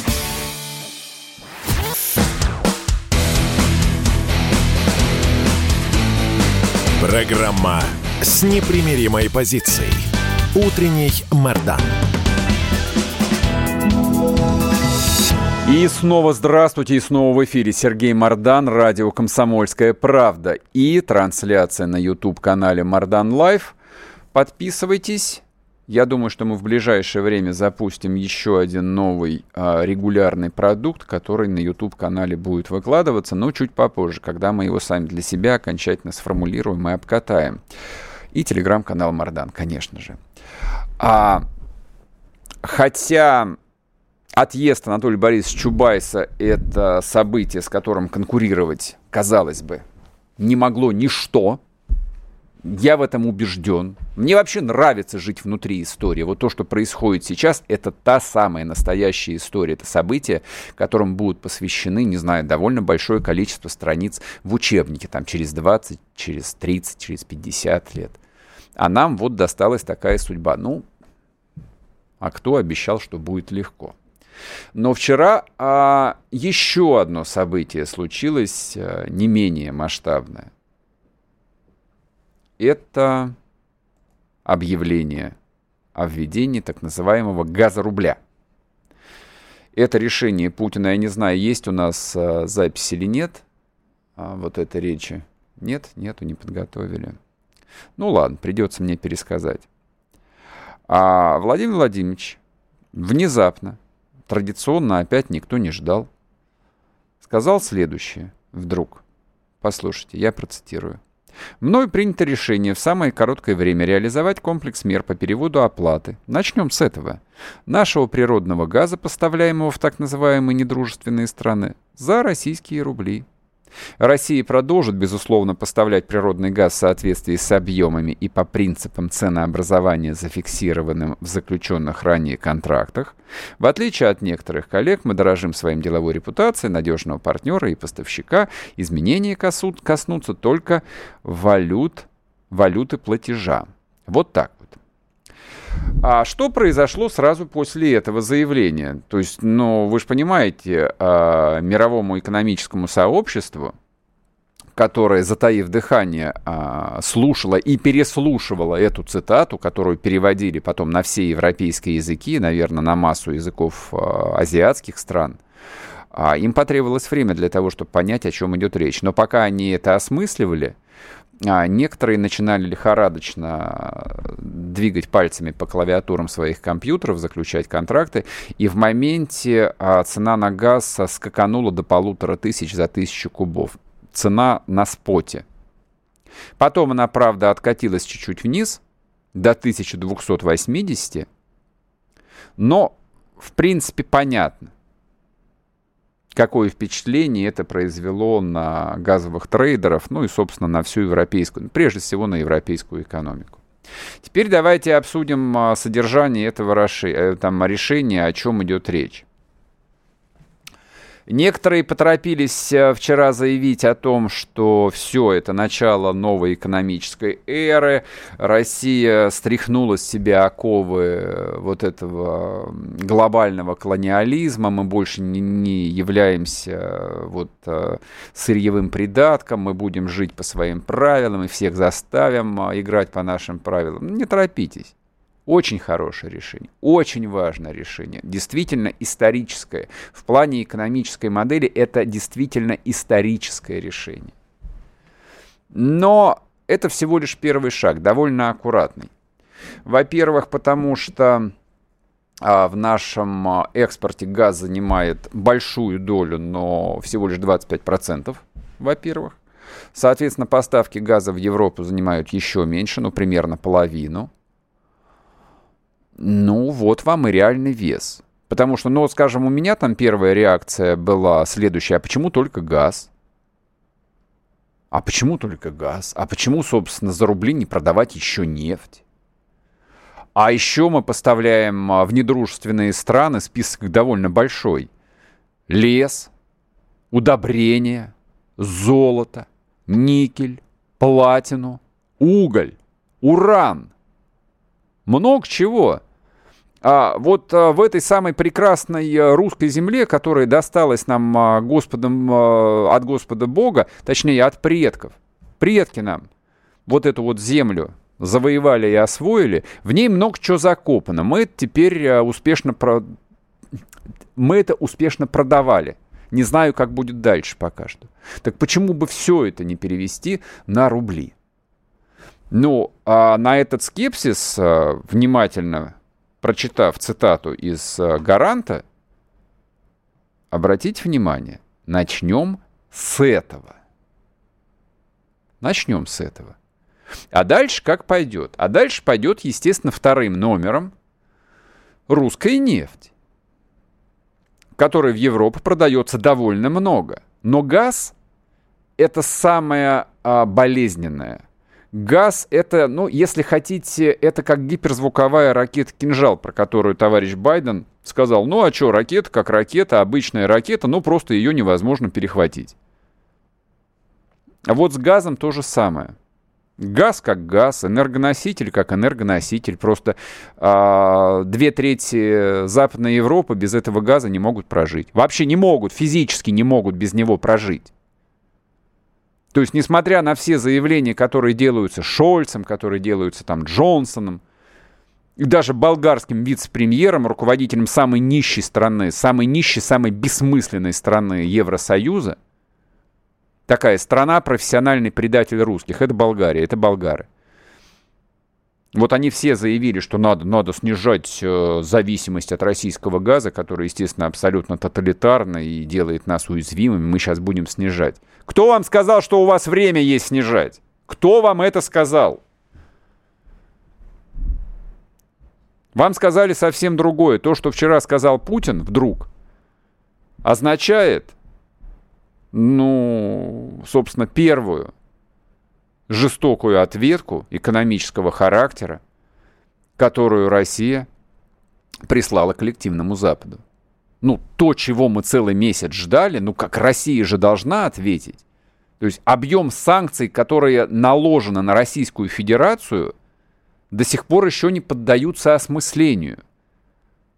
Программа 7.01 7.81
с 8.21 8.43
непримиримой 8.43 9.27
позицией. 9.27 9.91
Утренний 10.53 11.11
Мордан. 11.31 11.81
И 15.67 15.87
снова 15.87 16.31
здравствуйте, 16.33 16.97
и 16.97 16.99
снова 16.99 17.35
в 17.35 17.43
эфире 17.43 17.71
Сергей 17.71 18.13
Мордан, 18.13 18.69
радио 18.69 19.09
«Комсомольская 19.09 19.95
правда» 19.95 20.59
и 20.73 21.01
трансляция 21.01 21.87
на 21.87 21.97
YouTube-канале 21.97 22.83
Мордан 22.83 23.33
Лайв. 23.33 23.73
Подписывайтесь, 24.31 25.41
я 25.87 26.05
думаю, 26.05 26.29
что 26.29 26.45
мы 26.45 26.55
в 26.55 26.63
ближайшее 26.63 27.21
время 27.21 27.51
запустим 27.51 28.15
еще 28.15 28.59
один 28.59 28.95
новый 28.95 29.43
а, 29.53 29.83
регулярный 29.83 30.49
продукт, 30.49 31.03
который 31.05 31.47
на 31.47 31.59
YouTube-канале 31.59 32.37
будет 32.37 32.69
выкладываться, 32.69 33.35
но 33.35 33.51
чуть 33.51 33.73
попозже, 33.73 34.21
когда 34.21 34.53
мы 34.53 34.65
его 34.65 34.79
сами 34.79 35.07
для 35.07 35.21
себя 35.21 35.55
окончательно 35.55 36.13
сформулируем 36.13 36.87
и 36.87 36.93
обкатаем. 36.93 37.61
И 38.31 38.43
телеграм-канал 38.43 39.11
Мардан, 39.11 39.49
конечно 39.49 39.99
же. 39.99 40.17
А, 40.97 41.43
хотя 42.61 43.57
отъезд 44.33 44.87
Анатолия 44.87 45.17
Борисовича 45.17 45.59
Чубайса– 45.59 46.29
это 46.39 47.01
событие, 47.01 47.61
с 47.61 47.67
которым 47.67 48.07
конкурировать, 48.07 48.97
казалось 49.09 49.61
бы, 49.61 49.81
не 50.37 50.55
могло 50.55 50.91
ничто– 50.91 51.59
я 52.63 52.97
в 52.97 53.01
этом 53.01 53.25
убежден. 53.25 53.95
Мне 54.15 54.35
вообще 54.35 54.61
нравится 54.61 55.17
жить 55.19 55.43
внутри 55.43 55.81
истории. 55.81 56.23
Вот 56.23 56.39
то, 56.39 56.49
что 56.49 56.63
происходит 56.63 57.23
сейчас, 57.23 57.63
это 57.67 57.91
та 57.91 58.19
самая 58.19 58.65
настоящая 58.65 59.35
история. 59.35 59.73
Это 59.73 59.85
события, 59.85 60.41
которым 60.75 61.15
будут 61.15 61.41
посвящены, 61.41 62.03
не 62.03 62.17
знаю, 62.17 62.43
довольно 62.43 62.81
большое 62.81 63.21
количество 63.21 63.67
страниц 63.67 64.21
в 64.43 64.53
учебнике. 64.53 65.07
Там 65.07 65.25
через 65.25 65.53
20, 65.53 65.99
через 66.15 66.53
30, 66.53 66.97
через 66.99 67.23
50 67.23 67.95
лет. 67.95 68.11
А 68.75 68.89
нам 68.89 69.17
вот 69.17 69.35
досталась 69.35 69.83
такая 69.83 70.17
судьба. 70.17 70.55
Ну, 70.55 70.83
а 72.19 72.29
кто 72.29 72.57
обещал, 72.57 72.99
что 72.99 73.17
будет 73.17 73.51
легко? 73.51 73.95
Но 74.73 74.93
вчера 74.93 75.45
а, 75.57 76.17
еще 76.31 77.01
одно 77.01 77.23
событие 77.23 77.85
случилось 77.85 78.73
а, 78.77 79.07
не 79.09 79.27
менее 79.27 79.71
масштабное. 79.71 80.51
Это 82.61 83.33
объявление 84.43 85.35
о 85.93 86.05
введении 86.05 86.61
так 86.61 86.81
называемого 86.81 87.43
газорубля. 87.43 88.19
Это 89.73 89.97
решение 89.97 90.51
Путина, 90.51 90.87
я 90.87 90.97
не 90.97 91.07
знаю, 91.07 91.39
есть 91.39 91.67
у 91.67 91.71
нас 91.71 92.15
а, 92.15 92.45
запись 92.45 92.93
или 92.93 93.05
нет, 93.05 93.43
а, 94.15 94.35
вот 94.35 94.57
этой 94.57 94.81
речи. 94.81 95.23
Нет, 95.59 95.89
нету, 95.95 96.25
не 96.25 96.33
подготовили. 96.33 97.15
Ну 97.97 98.09
ладно, 98.09 98.37
придется 98.37 98.83
мне 98.83 98.97
пересказать. 98.97 99.61
А 100.87 101.39
Владимир 101.39 101.75
Владимирович 101.75 102.37
внезапно, 102.91 103.77
традиционно 104.27 104.99
опять 104.99 105.29
никто 105.29 105.57
не 105.57 105.71
ждал, 105.71 106.09
сказал 107.21 107.61
следующее 107.61 108.33
вдруг. 108.51 109.03
Послушайте, 109.61 110.17
я 110.17 110.31
процитирую. 110.31 110.99
Мною 111.59 111.89
принято 111.89 112.23
решение 112.23 112.73
в 112.73 112.79
самое 112.79 113.11
короткое 113.11 113.55
время 113.55 113.85
реализовать 113.85 114.39
комплекс 114.39 114.83
мер 114.83 115.03
по 115.03 115.15
переводу 115.15 115.63
оплаты. 115.63 116.17
Начнем 116.27 116.69
с 116.69 116.81
этого. 116.81 117.21
Нашего 117.65 118.07
природного 118.07 118.65
газа, 118.65 118.97
поставляемого 118.97 119.71
в 119.71 119.79
так 119.79 119.99
называемые 119.99 120.55
недружественные 120.55 121.27
страны, 121.27 121.75
за 121.95 122.23
российские 122.23 122.81
рубли. 122.83 123.25
Россия 123.97 124.43
продолжит, 124.43 124.95
безусловно, 124.95 125.55
поставлять 125.55 126.07
природный 126.07 126.49
газ 126.49 126.73
в 126.73 126.77
соответствии 126.77 127.35
с 127.35 127.51
объемами 127.51 128.11
и 128.11 128.29
по 128.29 128.45
принципам 128.45 129.09
ценообразования, 129.09 130.13
зафиксированным 130.13 131.17
в 131.19 131.27
заключенных 131.27 132.03
ранее 132.03 132.37
контрактах. 132.37 133.15
В 133.59 133.65
отличие 133.65 134.09
от 134.09 134.21
некоторых 134.21 134.67
коллег, 134.67 135.01
мы 135.03 135.13
дорожим 135.13 135.53
своим 135.53 135.81
деловой 135.81 136.13
репутацией 136.13 136.71
надежного 136.71 137.17
партнера 137.17 137.69
и 137.69 137.75
поставщика. 137.75 138.49
Изменения 138.77 139.35
коснутся 139.35 140.33
только 140.33 140.83
валют, 141.23 142.07
валюты 142.49 142.97
платежа. 142.97 143.65
Вот 144.05 144.33
так. 144.33 144.51
А 146.03 146.25
что 146.25 146.49
произошло 146.49 147.09
сразу 147.09 147.45
после 147.45 147.93
этого 147.93 148.21
заявления? 148.21 149.01
То 149.07 149.19
есть, 149.19 149.43
ну, 149.43 149.87
вы 149.87 149.99
же 149.99 150.07
понимаете, 150.07 150.95
э, 150.97 151.59
мировому 151.61 152.17
экономическому 152.17 152.87
сообществу, 152.87 153.75
которое, 154.73 155.21
затаив 155.21 155.67
дыхание, 155.67 156.33
э, 156.43 156.99
слушало 157.03 157.55
и 157.55 157.77
переслушивало 157.77 158.77
эту 158.77 159.03
цитату, 159.03 159.59
которую 159.59 159.97
переводили 159.97 160.57
потом 160.57 160.89
на 160.89 161.03
все 161.03 161.29
европейские 161.29 161.97
языки, 161.97 162.39
наверное, 162.39 162.81
на 162.81 162.95
массу 162.95 163.31
языков 163.31 163.89
э, 163.91 163.97
азиатских 163.97 164.97
стран, 164.97 165.37
им 166.37 166.51
потребовалось 166.51 167.09
время 167.09 167.33
для 167.35 167.47
того, 167.47 167.69
чтобы 167.69 167.89
понять, 167.89 168.25
о 168.25 168.31
чем 168.31 168.57
идет 168.57 168.75
речь. 168.75 169.01
Но 169.01 169.13
пока 169.13 169.43
они 169.43 169.69
это 169.69 169.95
осмысливали, 169.95 170.75
а 171.45 171.65
некоторые 171.67 172.19
начинали 172.19 172.65
лихорадочно 172.65 174.35
двигать 174.37 175.09
пальцами 175.09 175.51
по 175.51 175.65
клавиатурам 175.65 176.27
своих 176.27 176.61
компьютеров, 176.61 177.17
заключать 177.17 177.67
контракты, 177.67 178.25
и 178.57 178.67
в 178.67 178.75
моменте 178.75 179.73
а, 179.79 180.03
цена 180.03 180.37
на 180.37 180.51
газ 180.51 180.99
скаканула 181.07 181.71
до 181.71 181.83
полутора 181.83 182.35
тысяч 182.35 182.73
за 182.73 182.87
тысячу 182.87 183.29
кубов. 183.29 183.77
Цена 184.13 184.61
на 184.67 184.85
споте. 184.85 185.45
Потом 186.57 186.91
она, 186.91 187.07
правда, 187.07 187.49
откатилась 187.49 188.03
чуть-чуть 188.03 188.43
вниз, 188.43 188.81
до 189.33 189.51
1280, 189.51 191.27
но, 192.57 192.97
в 193.37 193.53
принципе, 193.53 194.03
понятно 194.03 194.71
какое 196.33 196.69
впечатление 196.69 197.47
это 197.47 197.63
произвело 197.63 198.41
на 198.41 198.95
газовых 198.97 199.47
трейдеров, 199.47 200.09
ну 200.09 200.23
и, 200.23 200.27
собственно, 200.27 200.67
на 200.67 200.83
всю 200.83 201.01
европейскую, 201.01 201.69
прежде 201.69 201.99
всего 201.99 202.27
на 202.27 202.35
европейскую 202.35 203.03
экономику. 203.03 203.59
Теперь 204.21 204.47
давайте 204.47 204.95
обсудим 204.95 205.57
а, 205.57 205.75
содержание 205.75 206.47
этого 206.47 206.73
э, 207.03 207.35
решения, 207.65 208.25
о 208.25 208.33
чем 208.33 208.63
идет 208.63 208.89
речь. 208.89 209.25
Некоторые 211.31 211.85
поторопились 211.85 212.73
э, 212.73 212.93
вчера 212.93 213.31
заявить 213.31 213.85
о 213.85 213.95
том, 213.95 214.27
что 214.27 214.89
все 214.93 215.31
это 215.31 215.53
начало 215.53 216.11
новой 216.11 216.55
экономической 216.55 217.39
эры. 217.47 218.03
Россия 218.37 219.29
стряхнула 219.29 219.95
с 219.95 220.03
себя 220.03 220.43
оковы 220.43 221.03
э, 221.03 221.57
вот 221.57 221.83
этого 221.83 222.73
глобального 222.73 223.75
колониализма. 223.75 224.71
Мы 224.71 224.83
больше 224.83 225.21
не, 225.21 225.39
не 225.39 225.85
являемся 225.85 226.71
э, 226.71 227.25
вот 227.27 227.51
сырьевым 228.33 228.89
придатком. 228.89 229.61
Мы 229.61 229.73
будем 229.73 230.09
жить 230.09 230.33
по 230.33 230.43
своим 230.43 230.81
правилам 230.81 231.43
и 231.43 231.47
всех 231.47 231.75
заставим 231.75 232.59
играть 232.77 233.09
по 233.09 233.23
нашим 233.23 233.59
правилам. 233.59 234.17
Не 234.17 234.25
торопитесь. 234.25 234.95
Очень 235.51 235.79
хорошее 235.79 236.31
решение, 236.31 236.69
очень 236.79 237.27
важное 237.27 237.73
решение, 237.73 238.21
действительно 238.23 238.93
историческое. 239.01 239.89
В 240.13 240.23
плане 240.23 240.63
экономической 240.63 241.29
модели 241.29 241.67
это 241.67 242.05
действительно 242.05 242.77
историческое 242.85 243.81
решение. 243.81 244.33
Но 245.67 246.41
это 246.67 246.87
всего 246.87 247.17
лишь 247.17 247.35
первый 247.35 247.69
шаг, 247.69 248.01
довольно 248.01 248.49
аккуратный. 248.49 249.09
Во-первых, 249.83 250.47
потому 250.47 250.95
что 250.95 251.51
а, 252.39 252.69
в 252.69 252.77
нашем 252.77 253.45
а, 253.45 253.69
экспорте 253.73 254.25
газ 254.25 254.57
занимает 254.57 255.27
большую 255.33 255.99
долю, 255.99 256.37
но 256.39 257.01
всего 257.01 257.27
лишь 257.27 257.39
25%, 257.39 258.37
во-первых. 258.79 259.37
Соответственно, 259.91 260.47
поставки 260.47 260.99
газа 260.99 261.33
в 261.33 261.35
Европу 261.35 261.83
занимают 261.83 262.29
еще 262.29 262.65
меньше, 262.65 263.01
ну, 263.01 263.11
примерно 263.11 263.57
половину. 263.57 264.29
Ну, 266.23 266.69
вот 266.69 267.03
вам 267.03 267.27
и 267.27 267.31
реальный 267.31 267.71
вес. 267.71 268.21
Потому 268.47 268.77
что, 268.77 268.89
ну, 268.89 269.07
скажем, 269.07 269.47
у 269.47 269.49
меня 269.49 269.75
там 269.75 269.95
первая 269.95 270.33
реакция 270.33 270.95
была 270.95 271.43
следующая. 271.47 271.95
А 271.95 271.99
почему 271.99 272.29
только 272.29 272.61
газ? 272.61 273.09
А 274.91 275.01
почему 275.01 275.39
только 275.39 275.71
газ? 275.71 276.13
А 276.15 276.27
почему, 276.27 276.61
собственно, 276.61 277.11
за 277.11 277.25
рубли 277.25 277.53
не 277.53 277.65
продавать 277.65 278.13
еще 278.13 278.45
нефть? 278.45 279.03
А 280.35 280.51
еще 280.51 280.89
мы 280.89 281.01
поставляем 281.01 281.91
а, 281.91 282.05
в 282.05 282.13
недружественные 282.13 282.93
страны, 282.93 283.41
список 283.41 283.89
довольно 283.89 284.29
большой. 284.29 284.91
Лес, 285.67 286.29
удобрения, 287.09 288.13
золото, 288.57 289.47
никель, 289.87 290.61
платину, 290.99 291.81
уголь, 292.19 292.75
уран. 293.21 293.89
Много 295.05 295.47
чего 295.47 296.03
а, 296.81 297.17
вот 297.17 297.53
а, 297.53 297.71
в 297.71 297.81
этой 297.81 298.01
самой 298.01 298.33
прекрасной 298.33 299.15
а, 299.15 299.35
русской 299.35 299.67
земле, 299.67 300.05
которая 300.05 300.45
досталась 300.47 301.07
нам 301.07 301.37
а, 301.37 301.61
Господом, 301.61 302.29
а, 302.31 302.95
от 302.95 303.05
Господа 303.05 303.45
Бога, 303.47 303.87
точнее 304.03 304.43
от 304.43 304.61
предков, 304.61 305.13
предки 305.59 305.99
нам 305.99 306.29
вот 306.85 307.05
эту 307.05 307.23
вот 307.23 307.39
землю 307.39 307.91
завоевали 308.19 308.87
и 308.87 308.95
освоили, 308.95 309.63
в 309.83 309.91
ней 309.91 310.07
много 310.09 310.37
чего 310.39 310.57
закопано. 310.57 311.23
Мы 311.23 311.41
это 311.41 311.53
теперь 311.55 312.07
а, 312.07 312.23
успешно 312.23 312.73
про... 312.73 313.03
мы 314.35 314.57
это 314.57 314.73
успешно 314.73 315.27
продавали. 315.27 315.97
Не 316.31 316.43
знаю, 316.43 316.73
как 316.73 316.93
будет 316.93 317.21
дальше 317.21 317.55
пока 317.57 317.87
что. 317.87 318.07
Так 318.41 318.55
почему 318.55 318.93
бы 318.93 319.05
все 319.05 319.45
это 319.45 319.63
не 319.63 319.75
перевести 319.75 320.41
на 320.65 320.87
рубли? 320.87 321.33
Ну, 322.49 322.91
а 323.05 323.37
на 323.37 323.57
этот 323.57 323.83
скепсис 323.83 324.55
а, 324.57 324.99
внимательно 325.09 325.95
прочитав 326.41 326.97
цитату 326.97 327.53
из 327.53 327.99
э, 327.99 328.17
«Гаранта», 328.17 328.83
обратите 330.49 331.03
внимание, 331.03 331.61
начнем 331.85 332.59
с 332.91 333.23
этого. 333.23 333.75
Начнем 335.61 336.07
с 336.07 336.19
этого. 336.19 336.57
А 337.29 337.43
дальше 337.43 337.83
как 337.83 338.05
пойдет? 338.05 338.55
А 338.57 338.67
дальше 338.67 339.03
пойдет, 339.03 339.41
естественно, 339.41 339.91
вторым 339.91 340.33
номером 340.33 340.93
русская 342.07 342.57
нефть, 342.57 343.11
которой 344.75 345.13
в 345.13 345.17
Европу 345.17 345.59
продается 345.59 346.17
довольно 346.17 346.69
много. 346.69 347.21
Но 347.43 347.61
газ– 347.61 348.13
это 348.97 349.21
самое 349.21 350.07
а, 350.23 350.45
болезненное– 350.45 351.45
Газ 351.91 352.47
это, 352.51 352.87
ну, 352.87 353.09
если 353.09 353.41
хотите, 353.41 354.11
это 354.11 354.43
как 354.43 354.65
гиперзвуковая 354.65 355.53
ракета 355.53 355.91
«Кинжал», 355.97 356.37
про 356.37 356.53
которую 356.53 356.95
товарищ 356.95 357.35
Байден 357.35 357.85
сказал, 358.03 358.45
ну 358.45 358.63
а 358.63 358.71
что, 358.71 358.91
ракета 358.91 359.29
как 359.29 359.49
ракета, 359.49 359.99
обычная 359.99 360.47
ракета, 360.47 360.87
ну 360.87 361.01
просто 361.01 361.33
ее 361.33 361.53
невозможно 361.53 362.09
перехватить. 362.09 362.77
А 364.65 364.73
вот 364.73 364.93
с 364.93 364.97
газом 364.97 365.35
то 365.35 365.51
же 365.51 365.63
самое. 365.63 366.15
Газ 366.77 367.19
как 367.19 367.45
газ, 367.45 367.83
энергоноситель 367.83 368.71
как 368.71 368.93
энергоноситель. 368.93 369.77
Просто 369.77 370.15
э, 370.57 371.43
две 371.45 371.71
трети 371.71 372.67
Западной 372.67 373.15
Европы 373.15 373.53
без 373.53 373.73
этого 373.75 374.01
газа 374.01 374.29
не 374.29 374.39
могут 374.39 374.65
прожить. 374.65 375.09
Вообще 375.13 375.45
не 375.45 375.55
могут, 375.55 375.91
физически 375.91 376.51
не 376.51 376.63
могут 376.63 376.95
без 376.95 377.13
него 377.13 377.37
прожить. 377.37 377.91
То 379.53 379.61
есть, 379.61 379.73
несмотря 379.73 380.21
на 380.21 380.33
все 380.35 380.57
заявления, 380.57 381.13
которые 381.13 381.53
делаются 381.53 382.01
Шольцем, 382.01 382.63
которые 382.63 382.99
делаются 382.99 383.43
там 383.43 383.63
Джонсоном, 383.63 384.41
и 385.35 385.45
даже 385.45 385.73
болгарским 385.73 386.43
вице-премьером, 386.43 387.27
руководителем 387.27 387.87
самой 387.87 388.19
нищей 388.19 388.61
страны, 388.61 389.11
самой 389.11 389.45
нищей, 389.45 389.81
самой 389.81 390.11
бессмысленной 390.11 390.93
страны 390.93 391.45
Евросоюза, 391.45 392.37
такая 393.65 393.97
страна, 393.97 394.39
профессиональный 394.41 395.11
предатель 395.11 395.61
русских, 395.61 396.01
это 396.01 396.13
Болгария, 396.13 396.63
это 396.63 396.77
болгары. 396.77 397.27
Вот 398.93 399.13
они 399.13 399.29
все 399.29 399.55
заявили, 399.55 400.01
что 400.01 400.17
надо, 400.17 400.45
надо 400.45 400.73
снижать 400.73 401.39
э, 401.41 401.79
зависимость 401.81 402.51
от 402.51 402.61
российского 402.61 403.19
газа, 403.19 403.49
который, 403.49 403.85
естественно, 403.85 404.27
абсолютно 404.27 404.77
тоталитарный 404.77 405.65
и 405.65 405.85
делает 405.85 406.27
нас 406.27 406.49
уязвимыми. 406.49 407.05
Мы 407.05 407.17
сейчас 407.17 407.39
будем 407.39 407.67
снижать. 407.67 408.17
Кто 408.45 408.67
вам 408.67 408.83
сказал, 408.83 409.21
что 409.21 409.41
у 409.41 409.45
вас 409.45 409.67
время 409.67 410.01
есть 410.01 410.27
снижать? 410.27 410.81
Кто 411.05 411.41
вам 411.41 411.61
это 411.61 411.79
сказал? 411.79 412.41
Вам 415.93 416.13
сказали 416.13 416.51
совсем 416.51 416.97
другое. 416.97 417.39
То, 417.39 417.55
что 417.55 417.71
вчера 417.71 418.01
сказал 418.01 418.39
Путин 418.39 418.83
вдруг, 418.83 419.29
означает, 420.43 421.31
ну, 422.51 423.81
собственно, 423.87 424.27
первую 424.27 424.93
жестокую 426.11 426.81
ответку 426.81 427.45
экономического 427.49 428.31
характера, 428.31 429.01
которую 429.95 430.49
Россия 430.49 431.07
прислала 432.07 432.53
коллективному 432.53 433.15
Западу. 433.15 433.59
Ну, 434.19 434.39
то, 434.57 434.73
чего 434.73 435.09
мы 435.09 435.21
целый 435.21 435.55
месяц 435.55 435.93
ждали, 435.93 436.39
ну, 436.39 436.53
как 436.53 436.77
Россия 436.77 437.23
же 437.23 437.37
должна 437.37 437.85
ответить. 437.85 438.45
То 438.99 439.05
есть 439.05 439.21
объем 439.23 439.71
санкций, 439.71 440.27
которые 440.27 440.85
наложены 440.85 441.61
на 441.61 441.73
Российскую 441.73 442.29
Федерацию, 442.29 443.15
до 443.89 444.03
сих 444.03 444.25
пор 444.25 444.45
еще 444.45 444.71
не 444.71 444.81
поддаются 444.81 445.55
осмыслению. 445.55 446.39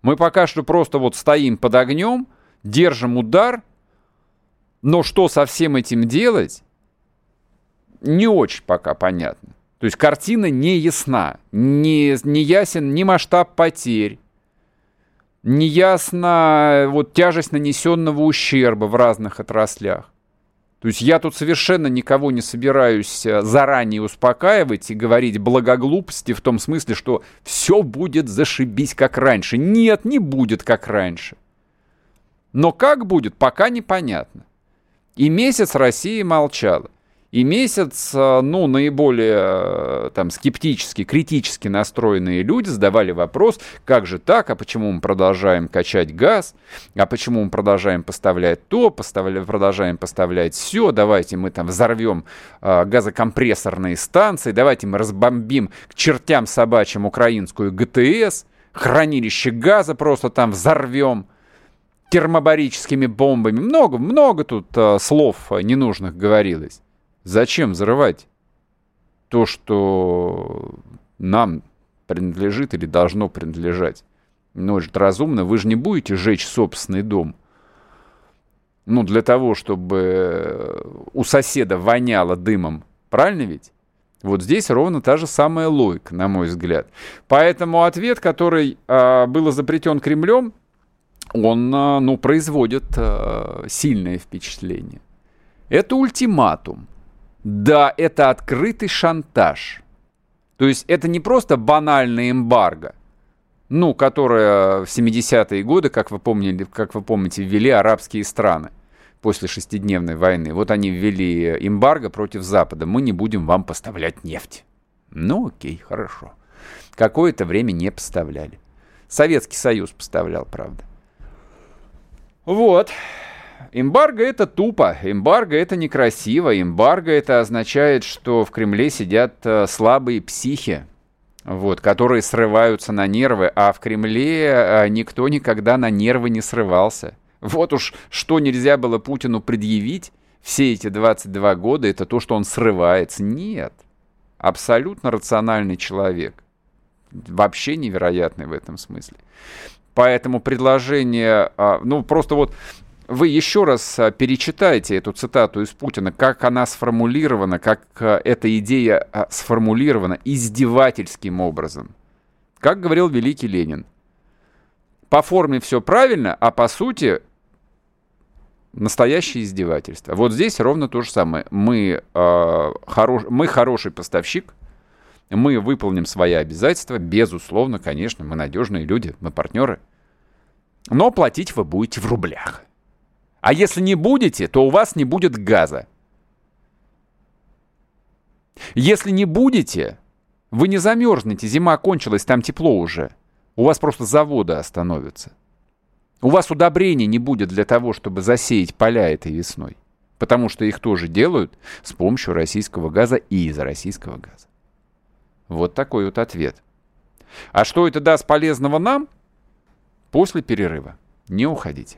Мы 0.01 0.17
пока 0.17 0.47
что 0.47 0.63
просто 0.63 0.97
вот 0.97 1.15
стоим 1.15 1.57
под 1.57 1.75
огнем, 1.75 2.27
держим 2.63 3.17
удар, 3.17 3.61
но 4.81 5.03
что 5.03 5.29
со 5.29 5.45
всем 5.45 5.75
этим 5.75 6.07
делать, 6.07 6.63
не 8.03 8.27
очень 8.27 8.63
пока 8.65 8.93
понятно. 8.93 9.49
То 9.79 9.85
есть 9.85 9.97
картина 9.97 10.49
не 10.49 10.77
ясна, 10.77 11.37
не, 11.51 12.15
не 12.23 12.41
ясен 12.41 12.93
ни 12.93 13.03
масштаб 13.03 13.55
потерь, 13.55 14.19
не 15.43 15.67
ясна 15.67 16.87
вот 16.89 17.13
тяжесть 17.13 17.51
нанесенного 17.51 18.21
ущерба 18.21 18.85
в 18.85 18.95
разных 18.95 19.39
отраслях. 19.39 20.09
То 20.79 20.87
есть 20.87 21.01
я 21.01 21.19
тут 21.19 21.33
совершенно 21.33 21.87
никого 21.87 22.29
не 22.31 22.41
собираюсь 22.41 23.25
э, 23.25 23.41
заранее 23.41 24.01
успокаивать 24.01 24.91
и 24.91 24.95
говорить 24.95 25.37
благоглупости 25.37 26.33
в 26.33 26.41
том 26.41 26.59
смысле, 26.59 26.93
что 26.93 27.23
все 27.43 27.83
будет 27.83 28.27
зашибись 28.27 28.93
как 28.93 29.17
раньше. 29.17 29.57
Нет, 29.57 30.03
не 30.03 30.19
будет 30.19 30.61
как 30.63 30.89
раньше. 30.89 31.37
Но 32.51 32.73
как 32.73 33.05
будет, 33.05 33.35
пока 33.35 33.69
непонятно. 33.69 34.45
И 35.15 35.29
месяц 35.29 35.73
Россия 35.75 36.25
молчала. 36.25 36.89
И 37.33 37.43
месяц, 37.43 38.11
э, 38.13 38.41
ну, 38.41 38.67
наиболее 38.67 39.37
э, 39.39 40.09
там 40.13 40.29
скептически, 40.29 41.03
критически 41.03 41.67
настроенные 41.67 42.43
люди 42.43 42.69
задавали 42.69 43.09
вопрос, 43.09 43.59
как 43.85 44.05
же 44.05 44.19
так, 44.19 44.51
а 44.51 44.55
почему 44.55 44.91
мы 44.91 45.01
продолжаем 45.01 45.67
качать 45.67 46.15
газ, 46.15 46.53
а 46.95 47.07
почему 47.07 47.43
мы 47.43 47.49
продолжаем 47.49 48.03
поставлять 48.03 48.67
то, 48.67 48.91
поставля, 48.91 49.41
продолжаем 49.41 49.97
поставлять 49.97 50.53
все, 50.53 50.91
давайте 50.91 51.35
мы 51.35 51.49
там 51.49 51.65
взорвем 51.65 52.25
э, 52.61 52.85
газокомпрессорные 52.85 53.97
станции, 53.97 54.51
давайте 54.51 54.85
мы 54.85 54.99
разбомбим 54.99 55.71
к 55.87 55.95
чертям 55.95 56.45
собачьим 56.45 57.07
украинскую 57.07 57.71
ГТС, 57.71 58.45
хранилище 58.73 59.49
газа 59.49 59.95
просто 59.95 60.29
там 60.29 60.51
взорвем 60.51 61.25
термобарическими 62.11 63.07
бомбами. 63.07 63.59
Много, 63.59 63.97
много 63.97 64.43
тут 64.43 64.67
э, 64.75 64.99
слов 64.99 65.49
ненужных 65.49 66.15
говорилось. 66.15 66.83
Зачем 67.23 67.71
взрывать 67.71 68.27
то, 69.29 69.45
что 69.45 70.75
нам 71.17 71.63
принадлежит 72.07 72.73
или 72.73 72.85
должно 72.85 73.29
принадлежать? 73.29 74.03
Ну, 74.53 74.77
это 74.77 74.99
разумно. 74.99 75.45
Вы 75.45 75.57
же 75.57 75.67
не 75.67 75.75
будете 75.75 76.15
жечь 76.15 76.45
собственный 76.45 77.01
дом. 77.01 77.35
Ну, 78.85 79.03
для 79.03 79.21
того, 79.21 79.55
чтобы 79.55 80.83
у 81.13 81.23
соседа 81.23 81.77
воняло 81.77 82.35
дымом. 82.35 82.83
Правильно 83.09 83.43
ведь? 83.43 83.71
Вот 84.21 84.41
здесь 84.41 84.69
ровно 84.69 85.01
та 85.01 85.17
же 85.17 85.27
самая 85.27 85.67
логика, 85.67 86.15
на 86.15 86.27
мой 86.27 86.47
взгляд. 86.47 86.87
Поэтому 87.27 87.83
ответ, 87.83 88.19
который 88.19 88.77
э, 88.87 89.25
был 89.27 89.49
изобретен 89.49 89.99
Кремлем, 89.99 90.53
он, 91.33 91.73
э, 91.73 91.99
ну, 91.99 92.17
производит 92.17 92.85
э, 92.95 93.65
сильное 93.67 94.17
впечатление. 94.17 95.01
Это 95.69 95.95
ультиматум. 95.95 96.87
Да, 97.43 97.93
это 97.97 98.29
открытый 98.29 98.87
шантаж. 98.87 99.81
То 100.57 100.65
есть 100.65 100.85
это 100.87 101.07
не 101.07 101.19
просто 101.19 101.57
банальная 101.57 102.31
эмбарго, 102.31 102.95
ну, 103.69 103.93
которая 103.93 104.85
в 104.85 104.87
70-е 104.87 105.63
годы, 105.63 105.89
как 105.89 106.11
вы, 106.11 106.19
помнили, 106.19 106.63
как 106.63 106.95
вы 106.95 107.01
помните, 107.01 107.43
ввели 107.43 107.69
арабские 107.69 108.23
страны 108.23 108.71
после 109.21 109.47
шестидневной 109.47 110.15
войны. 110.15 110.53
Вот 110.53 110.71
они 110.71 110.89
ввели 110.89 111.57
эмбарго 111.59 112.09
против 112.09 112.43
Запада. 112.43 112.85
Мы 112.85 113.01
не 113.01 113.11
будем 113.11 113.45
вам 113.45 113.63
поставлять 113.63 114.23
нефть. 114.23 114.63
Ну, 115.09 115.47
окей, 115.47 115.77
хорошо. 115.77 116.33
Какое-то 116.95 117.45
время 117.45 117.71
не 117.71 117.91
поставляли. 117.91 118.59
Советский 119.07 119.57
Союз 119.57 119.91
поставлял, 119.91 120.45
правда. 120.45 120.83
Вот. 122.45 122.89
Эмбарго 123.71 124.23
это 124.23 124.47
тупо, 124.47 124.97
эмбарго 125.01 125.55
это 125.55 125.75
некрасиво, 125.75 126.59
эмбарго 126.59 127.11
это 127.11 127.39
означает, 127.39 128.03
что 128.03 128.45
в 128.45 128.51
Кремле 128.51 128.89
сидят 128.89 129.35
э, 129.43 129.67
слабые 129.67 130.21
психи, 130.21 130.85
вот, 131.43 131.81
которые 131.81 132.21
срываются 132.21 132.91
на 132.91 133.07
нервы, 133.07 133.51
а 133.55 133.71
в 133.73 133.79
Кремле 133.79 134.45
э, 134.47 134.87
никто 134.89 135.27
никогда 135.27 135.77
на 135.77 135.89
нервы 135.89 136.29
не 136.29 136.41
срывался. 136.41 137.15
Вот 137.41 137.73
уж 137.73 137.93
что 138.09 138.39
нельзя 138.39 138.77
было 138.77 138.99
Путину 138.99 139.41
предъявить 139.41 140.11
все 140.41 140.73
эти 140.73 140.89
22 140.89 141.55
года, 141.55 141.87
это 141.87 142.05
то, 142.05 142.19
что 142.19 142.35
он 142.35 142.43
срывается. 142.43 143.23
Нет, 143.23 143.73
абсолютно 144.37 145.11
рациональный 145.11 145.77
человек. 145.77 146.43
Вообще 147.11 147.77
невероятный 147.77 148.45
в 148.45 148.53
этом 148.53 148.77
смысле. 148.77 149.17
Поэтому 149.93 150.39
предложение, 150.39 151.51
а, 151.57 151.79
ну 151.83 152.03
просто 152.03 152.35
вот 152.35 152.53
вы 153.07 153.27
еще 153.27 153.63
раз 153.63 153.99
а, 153.99 154.11
перечитайте 154.11 154.95
эту 154.95 155.11
цитату 155.11 155.61
из 155.61 155.69
Путина, 155.69 156.11
как 156.11 156.43
она 156.43 156.65
сформулирована, 156.65 157.59
как 157.59 157.81
а, 157.99 158.21
эта 158.23 158.57
идея 158.59 159.07
а, 159.11 159.27
сформулирована 159.29 160.19
издевательским 160.23 161.41
образом. 161.41 161.95
Как 162.59 162.79
говорил 162.79 163.09
великий 163.09 163.47
Ленин, 163.47 163.85
по 165.09 165.21
форме 165.21 165.59
все 165.59 165.81
правильно, 165.81 166.33
а 166.33 166.51
по 166.51 166.67
сути 166.67 167.21
настоящее 168.73 169.43
издевательство. 169.43 170.15
Вот 170.15 170.31
здесь 170.31 170.59
ровно 170.59 170.87
то 170.87 171.01
же 171.01 171.11
самое. 171.11 171.45
Мы, 171.51 172.01
э, 172.13 172.71
хорош, 172.87 173.23
мы 173.29 173.47
хороший 173.47 173.91
поставщик, 173.91 174.55
мы 175.29 175.59
выполним 175.59 176.05
свои 176.05 176.33
обязательства, 176.33 176.97
безусловно, 176.97 177.77
конечно, 177.77 178.25
мы 178.25 178.35
надежные 178.35 178.85
люди, 178.85 179.15
мы 179.19 179.29
партнеры. 179.29 179.79
Но 180.89 181.11
платить 181.11 181.55
вы 181.55 181.63
будете 181.63 182.01
в 182.01 182.07
рублях. 182.07 182.63
А 183.43 183.51
если 183.51 183.81
не 183.81 183.95
будете, 183.95 184.47
то 184.47 184.65
у 184.65 184.69
вас 184.69 184.95
не 184.95 185.03
будет 185.03 185.35
газа. 185.35 185.85
Если 188.73 189.11
не 189.11 189.25
будете, 189.25 189.99
вы 190.49 190.69
не 190.69 190.77
замерзнете, 190.77 191.45
зима 191.47 191.75
кончилась, 191.75 192.23
там 192.23 192.41
тепло 192.41 192.79
уже. 192.79 193.13
У 193.57 193.65
вас 193.65 193.79
просто 193.79 194.05
заводы 194.05 194.53
остановятся. 194.53 195.33
У 196.21 196.29
вас 196.29 196.51
удобрений 196.51 197.05
не 197.05 197.19
будет 197.19 197.49
для 197.49 197.65
того, 197.65 197.91
чтобы 197.91 198.21
засеять 198.21 198.75
поля 198.75 199.09
этой 199.09 199.33
весной. 199.33 199.75
Потому 200.19 200.47
что 200.47 200.63
их 200.63 200.79
тоже 200.79 201.09
делают 201.09 201.59
с 201.83 201.91
помощью 201.91 202.33
российского 202.35 202.89
газа 202.89 203.17
и 203.17 203.49
из 203.49 203.59
российского 203.59 204.19
газа. 204.19 204.47
Вот 205.49 205.73
такой 205.73 206.05
вот 206.05 206.17
ответ. 206.17 206.63
А 207.51 207.65
что 207.65 207.89
это 207.89 207.99
даст 207.99 208.25
полезного 208.25 208.79
нам? 208.79 209.09
После 210.11 210.41
перерыва. 210.41 210.97
Не 211.27 211.45
уходите. 211.45 211.97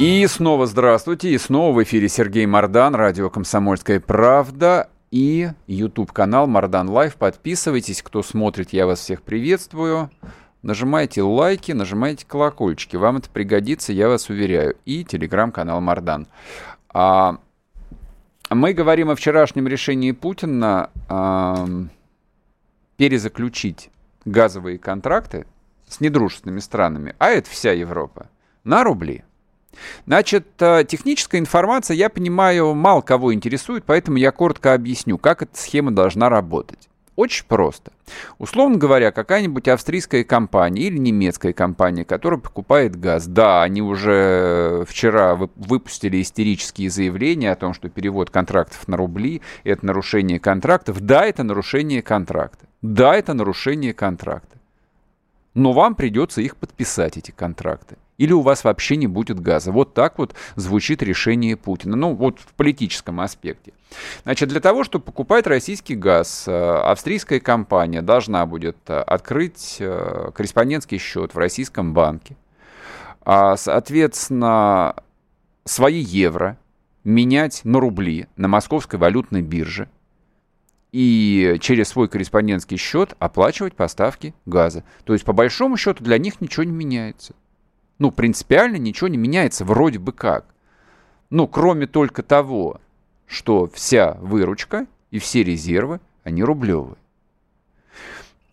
И 0.00 0.26
снова 0.28 0.64
здравствуйте, 0.64 1.28
и 1.28 1.36
снова 1.36 1.76
в 1.76 1.82
эфире 1.82 2.08
Сергей 2.08 2.46
Мордан, 2.46 2.94
радио 2.94 3.28
«Комсомольская 3.28 4.00
правда» 4.00 4.88
и 5.10 5.50
YouTube-канал 5.66 6.46
Мордан 6.46 6.88
Лайв. 6.88 7.16
Подписывайтесь, 7.16 8.00
кто 8.00 8.22
смотрит, 8.22 8.72
я 8.72 8.86
вас 8.86 9.00
всех 9.00 9.20
приветствую. 9.20 10.10
Нажимайте 10.62 11.20
лайки, 11.20 11.72
нажимайте 11.72 12.24
колокольчики, 12.26 12.96
вам 12.96 13.18
это 13.18 13.28
пригодится, 13.28 13.92
я 13.92 14.08
вас 14.08 14.30
уверяю. 14.30 14.74
И 14.86 15.04
телеграм-канал 15.04 15.82
Мордан. 15.82 16.28
А, 16.88 17.36
мы 18.48 18.72
говорим 18.72 19.10
о 19.10 19.16
вчерашнем 19.16 19.68
решении 19.68 20.12
Путина 20.12 20.88
а, 21.10 21.68
перезаключить 22.96 23.90
газовые 24.24 24.78
контракты 24.78 25.46
с 25.86 26.00
недружественными 26.00 26.60
странами, 26.60 27.14
а 27.18 27.28
это 27.28 27.50
вся 27.50 27.72
Европа, 27.72 28.30
на 28.64 28.82
рубли. 28.82 29.24
Значит, 30.06 30.46
э, 30.60 30.84
техническая 30.86 31.40
информация, 31.40 31.94
я 31.94 32.08
понимаю, 32.08 32.74
мало 32.74 33.00
кого 33.00 33.32
интересует, 33.34 33.84
поэтому 33.84 34.16
я 34.18 34.30
коротко 34.30 34.74
объясню, 34.74 35.18
как 35.18 35.42
эта 35.42 35.56
схема 35.56 35.90
должна 35.90 36.28
работать. 36.28 36.88
Очень 37.16 37.44
просто. 37.46 37.92
Условно 38.38 38.78
говоря, 38.78 39.12
какая-нибудь 39.12 39.68
австрийская 39.68 40.24
компания 40.24 40.84
или 40.84 40.96
немецкая 40.96 41.52
компания, 41.52 42.04
которая 42.04 42.40
покупает 42.40 42.96
газ, 42.98 43.26
да, 43.26 43.62
они 43.62 43.82
уже 43.82 44.86
вчера 44.88 45.34
выпустили 45.34 46.22
истерические 46.22 46.88
заявления 46.88 47.52
о 47.52 47.56
том, 47.56 47.74
что 47.74 47.90
перевод 47.90 48.30
контрактов 48.30 48.88
на 48.88 48.96
рубли– 48.96 49.42
это 49.64 49.84
нарушение 49.84 50.40
контрактов. 50.40 51.00
Да, 51.00 51.26
это 51.26 51.42
нарушение 51.42 52.00
контракта. 52.00 52.66
Да, 52.80 53.14
это 53.14 53.34
нарушение 53.34 53.92
контракта. 53.92 54.49
Но 55.54 55.72
вам 55.72 55.94
придется 55.94 56.40
их 56.40 56.56
подписать, 56.56 57.16
эти 57.16 57.30
контракты 57.30 57.96
или 58.20 58.34
у 58.34 58.42
вас 58.42 58.64
вообще 58.64 58.96
не 58.96 59.06
будет 59.06 59.40
газа. 59.40 59.72
Вот 59.72 59.94
так 59.94 60.18
вот 60.18 60.34
звучит 60.54 61.02
решение 61.02 61.56
Путина. 61.56 61.96
Ну, 61.96 62.14
вот 62.14 62.38
в 62.38 62.52
политическом 62.52 63.18
аспекте. 63.18 63.72
Значит, 64.24 64.50
для 64.50 64.60
того, 64.60 64.84
чтобы 64.84 65.06
покупать 65.06 65.46
российский 65.46 65.94
газ, 65.94 66.44
э, 66.46 66.52
австрийская 66.52 67.40
компания 67.40 68.02
должна 68.02 68.44
будет 68.44 68.76
э, 68.88 69.00
открыть 69.00 69.78
э, 69.80 70.32
корреспондентский 70.34 70.98
счет 70.98 71.32
в 71.32 71.38
российском 71.38 71.94
банке. 71.94 72.36
А, 73.22 73.56
соответственно, 73.56 74.96
свои 75.64 76.00
евро 76.00 76.58
менять 77.04 77.62
на 77.64 77.80
рубли 77.80 78.26
на 78.36 78.48
московской 78.48 78.98
валютной 78.98 79.40
бирже 79.40 79.88
и 80.92 81.56
через 81.60 81.88
свой 81.88 82.08
корреспондентский 82.08 82.76
счет 82.76 83.14
оплачивать 83.18 83.74
поставки 83.74 84.34
газа. 84.46 84.84
То 85.04 85.12
есть, 85.12 85.24
по 85.24 85.32
большому 85.32 85.76
счету, 85.76 86.02
для 86.02 86.18
них 86.18 86.40
ничего 86.40 86.64
не 86.64 86.72
меняется 86.72 87.34
ну, 88.00 88.10
принципиально 88.10 88.76
ничего 88.76 89.08
не 89.08 89.18
меняется 89.18 89.64
вроде 89.64 90.00
бы 90.00 90.12
как. 90.12 90.46
Ну, 91.28 91.46
кроме 91.46 91.86
только 91.86 92.22
того, 92.24 92.80
что 93.26 93.70
вся 93.72 94.16
выручка 94.20 94.86
и 95.10 95.18
все 95.20 95.44
резервы, 95.44 96.00
они 96.24 96.42
рублевые. 96.42 96.96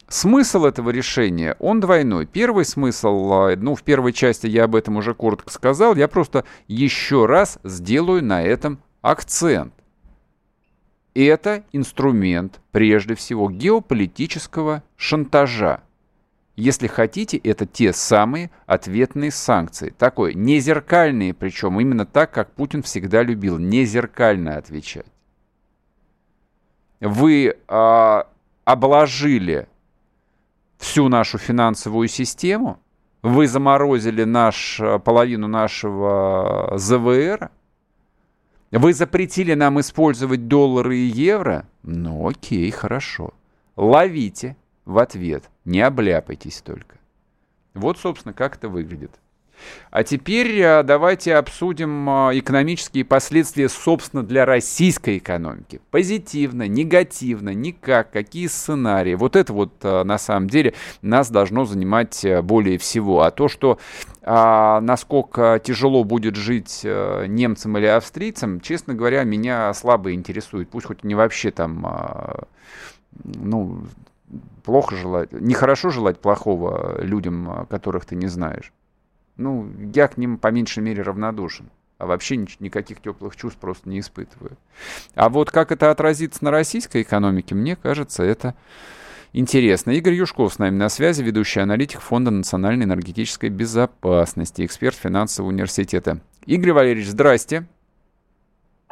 Смысл 0.09 0.65
этого 0.65 0.89
решения, 0.89 1.55
он 1.59 1.79
двойной. 1.79 2.25
Первый 2.25 2.65
смысл, 2.65 3.31
а, 3.31 3.55
ну, 3.55 3.73
в 3.73 3.83
первой 3.83 4.11
части 4.11 4.47
я 4.47 4.65
об 4.65 4.75
этом 4.75 4.97
уже 4.97 5.13
коротко 5.13 5.49
сказал, 5.49 5.95
я 5.95 6.09
просто 6.09 6.43
еще 6.67 7.25
раз 7.25 7.57
сделаю 7.63 8.23
на 8.23 8.43
этом 8.43 8.79
акцент. 9.01 9.73
Это 11.18 11.63
инструмент, 11.72 12.61
прежде 12.72 13.15
всего, 13.15 13.49
геополитического 13.49 14.84
шантажа. 14.97 15.82
Если 16.55 16.86
хотите, 16.86 17.38
это 17.38 17.65
те 17.65 17.91
самые 17.91 18.51
ответные 18.68 19.32
санкции. 19.32 19.89
Такой, 19.97 20.36
незеркальные, 20.36 21.34
причем 21.34 21.80
именно 21.80 22.05
так, 22.05 22.30
как 22.30 22.51
Путин 22.51 22.84
всегда 22.84 23.24
любил, 23.24 23.57
незеркально 23.57 24.57
отвечать. 24.57 25.07
Вы 26.99 27.57
э, 27.68 28.24
обложили 28.65 29.68
всю 30.78 31.09
нашу 31.09 31.39
финансовую 31.39 32.09
систему, 32.09 32.80
вы 33.24 33.47
заморозили 33.47 34.24
наш, 34.24 34.80
половину 35.03 35.47
нашего 35.47 36.74
ЗВР, 36.76 37.49
вы 38.72 38.93
запретили 38.93 39.53
нам 39.53 39.80
использовать 39.80 40.47
доллары 40.47 40.97
и 40.97 41.05
евро, 41.05 41.68
ну 41.84 42.28
окей, 42.28 42.70
хорошо. 42.72 43.34
Ловите 43.76 44.57
в 44.86 44.97
ответ. 44.97 45.49
Не 45.65 45.82
обляпайтесь 45.82 46.61
только. 46.61 46.97
Вот, 47.74 47.97
собственно, 47.97 48.34
как 48.34 48.57
это 48.57 48.70
выглядит. 48.70 49.11
А 49.89 50.03
теперь 50.03 50.62
а, 50.64 50.84
давайте 50.84 51.36
обсудим 51.36 52.10
а, 52.10 52.32
экономические 52.34 53.05
последствия, 53.05 53.70
собственно, 53.70 54.24
для 54.24 54.45
российской 54.45 55.18
экономики. 55.18 55.82
Позитивно, 55.91 56.68
негативно, 56.68 57.53
никак, 57.53 58.12
какие 58.12 58.47
сценарии. 58.47 59.16
Вот 59.16 59.36
это 59.36 59.53
вот, 59.53 59.74
а, 59.84 60.03
на 60.03 60.18
самом 60.18 60.49
деле, 60.49 60.74
нас 61.01 61.30
должно 61.30 61.66
занимать 61.66 62.26
более 62.43 62.78
всего. 62.78 63.22
А 63.22 63.32
то, 63.32 63.47
что 63.47 63.80
а, 64.22 64.82
насколько 64.82 65.60
тяжело 65.64 66.03
будет 66.03 66.36
жить 66.36 66.82
немцам 66.84 67.78
или 67.78 67.86
австрийцам, 67.86 68.60
честно 68.60 68.93
говоря, 68.93 69.24
меня 69.24 69.74
слабо 69.74 70.14
интересует. 70.14 70.70
Пусть 70.70 70.88
хоть 70.88 71.03
не 71.03 71.16
вообще 71.16 71.51
там, 71.51 72.47
ну, 73.24 73.84
плохо 74.64 74.95
желать, 74.95 75.32
нехорошо 75.32 75.89
желать 75.89 76.20
плохого 76.20 77.01
людям, 77.01 77.66
которых 77.70 78.05
ты 78.05 78.16
не 78.16 78.28
знаешь. 78.28 78.74
Ну, 79.38 79.71
я 79.93 80.07
к 80.07 80.17
ним 80.17 80.38
по 80.38 80.47
меньшей 80.51 80.83
мере 80.83 81.03
равнодушен. 81.03 81.69
А 81.97 82.05
вообще 82.05 82.38
никаких 82.38 83.01
теплых 83.01 83.35
чувств 83.35 83.59
просто 83.59 83.89
не 83.89 83.99
испытываю. 83.99 84.57
А 85.15 85.29
вот 85.29 85.49
как 85.49 85.71
это 85.71 85.89
отразится 85.89 86.43
на 86.43 86.51
российской 86.51 87.01
экономике, 87.01 87.55
мне 87.55 87.75
кажется, 87.75 88.23
это 88.23 88.53
интересно. 89.33 89.91
Игорь 89.91 90.13
Юшков 90.13 90.53
с 90.53 90.59
нами 90.59 90.75
на 90.75 90.89
связи, 90.89 91.23
ведущий 91.23 91.59
аналитик 91.59 92.01
Фонда 92.01 92.29
национальной 92.29 92.85
энергетической 92.85 93.49
безопасности, 93.49 94.63
эксперт 94.63 94.95
финансового 94.95 95.49
университета. 95.49 96.19
Игорь 96.45 96.73
Валерьевич, 96.73 97.09
здрасте. 97.09 97.67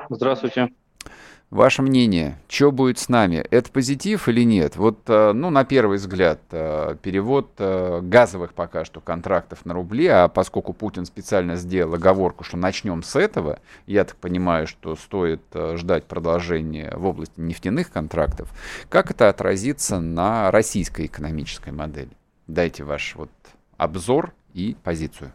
Здравствуйте. 0.09 0.71
Ваше 1.55 1.83
мнение, 1.83 2.37
что 2.49 2.69
будет 2.73 2.99
с 2.99 3.07
нами? 3.07 3.37
Это 3.49 3.71
позитив 3.71 4.27
или 4.27 4.43
нет? 4.43 4.75
Вот, 4.75 4.99
э, 5.07 5.31
ну, 5.31 5.49
на 5.49 5.63
первый 5.63 5.95
взгляд, 5.99 6.41
э, 6.51 6.97
перевод 7.01 7.49
э, 7.59 8.01
газовых 8.03 8.53
пока 8.53 8.83
что 8.83 8.99
контрактов 8.99 9.65
на 9.65 9.73
рубли, 9.73 10.05
а 10.07 10.27
поскольку 10.27 10.73
Путин 10.73 11.05
специально 11.05 11.55
сделал 11.55 11.93
оговорку, 11.93 12.43
что 12.43 12.57
начнем 12.57 13.03
с 13.03 13.15
этого, 13.15 13.59
я 13.87 14.03
так 14.03 14.17
понимаю, 14.17 14.67
что 14.67 14.97
стоит 14.97 15.43
ждать 15.75 16.03
продолжения 16.03 16.91
в 16.93 17.05
области 17.05 17.39
нефтяных 17.39 17.89
контрактов, 17.89 18.51
как 18.89 19.09
это 19.11 19.29
отразится 19.29 20.01
на 20.01 20.51
российской 20.51 21.05
экономической 21.05 21.71
модели? 21.71 22.11
Дайте 22.47 22.83
ваш 22.83 23.15
вот 23.15 23.31
обзор 23.77 24.33
и 24.53 24.75
позицию. 24.83 25.31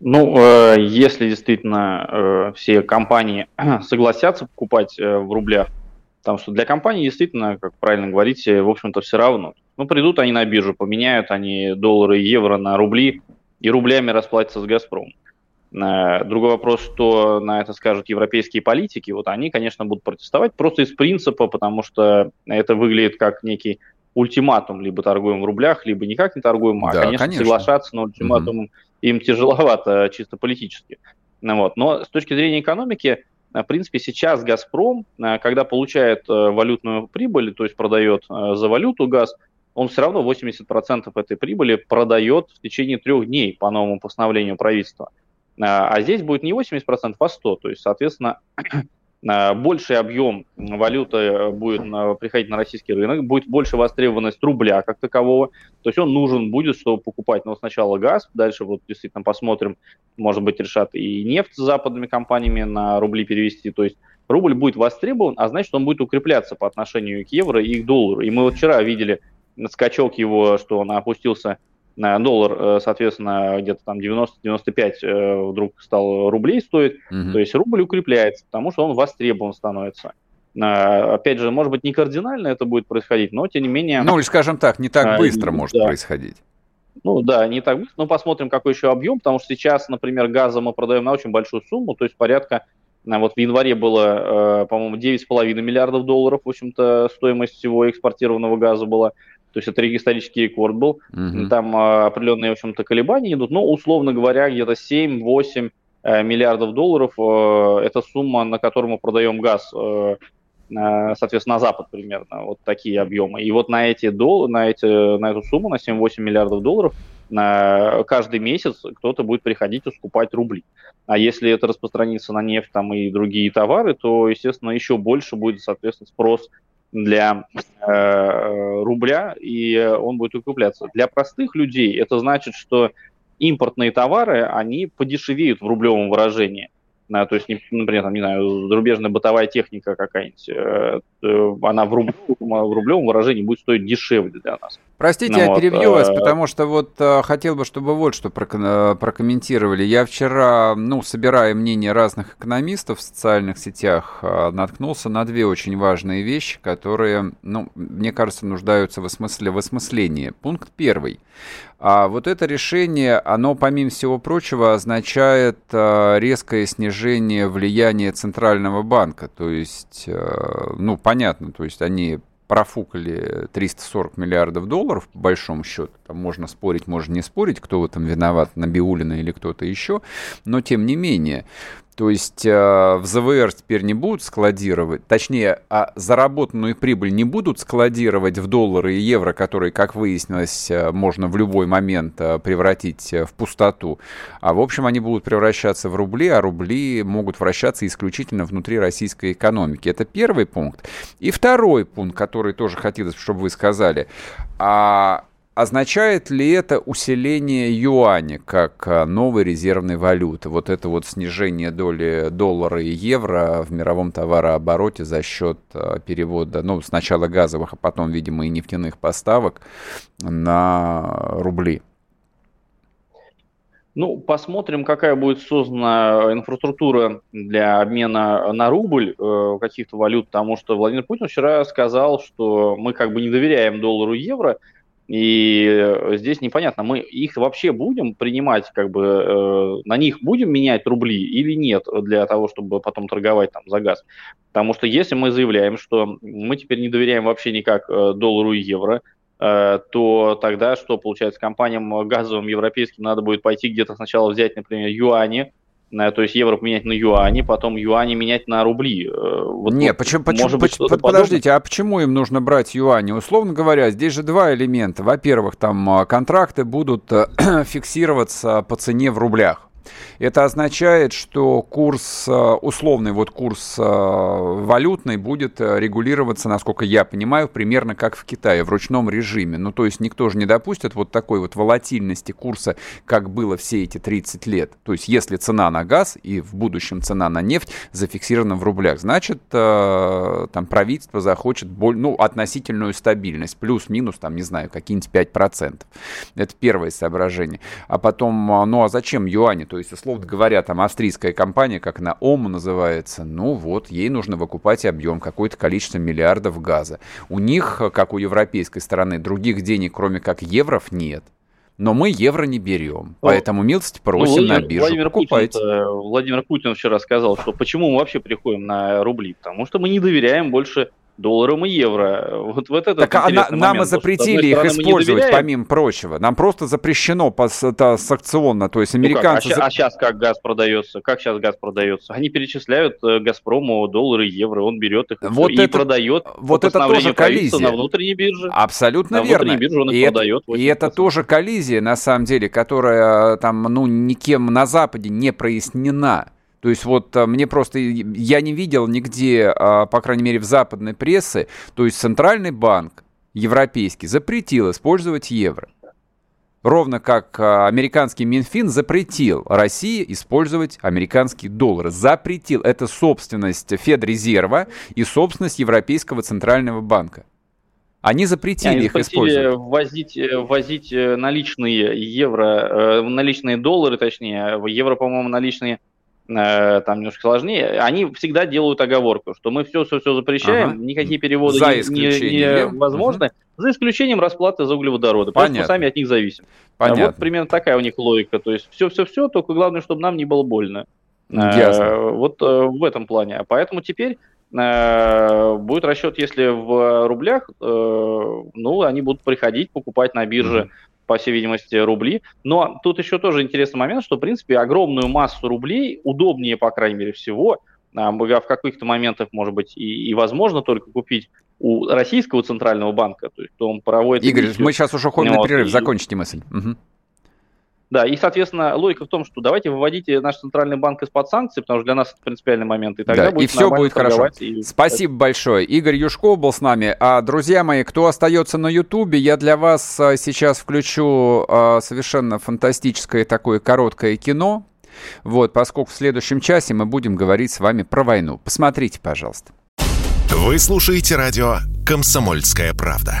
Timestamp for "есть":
37.64-37.76, 47.68-47.82, 55.88-55.98, 63.84-63.96, 77.38-77.54, 92.04-92.16, 99.60-99.68, 137.32-137.48, 169.50-170.08, 171.64-171.82, 182.10-182.44, 256.22-256.34, 279.84-280.00, 284.92-285.08, 299.80-299.92, 328.80-328.94, 346.70-346.84, 351.84-351.96, 388.52-388.68, 413.42-413.54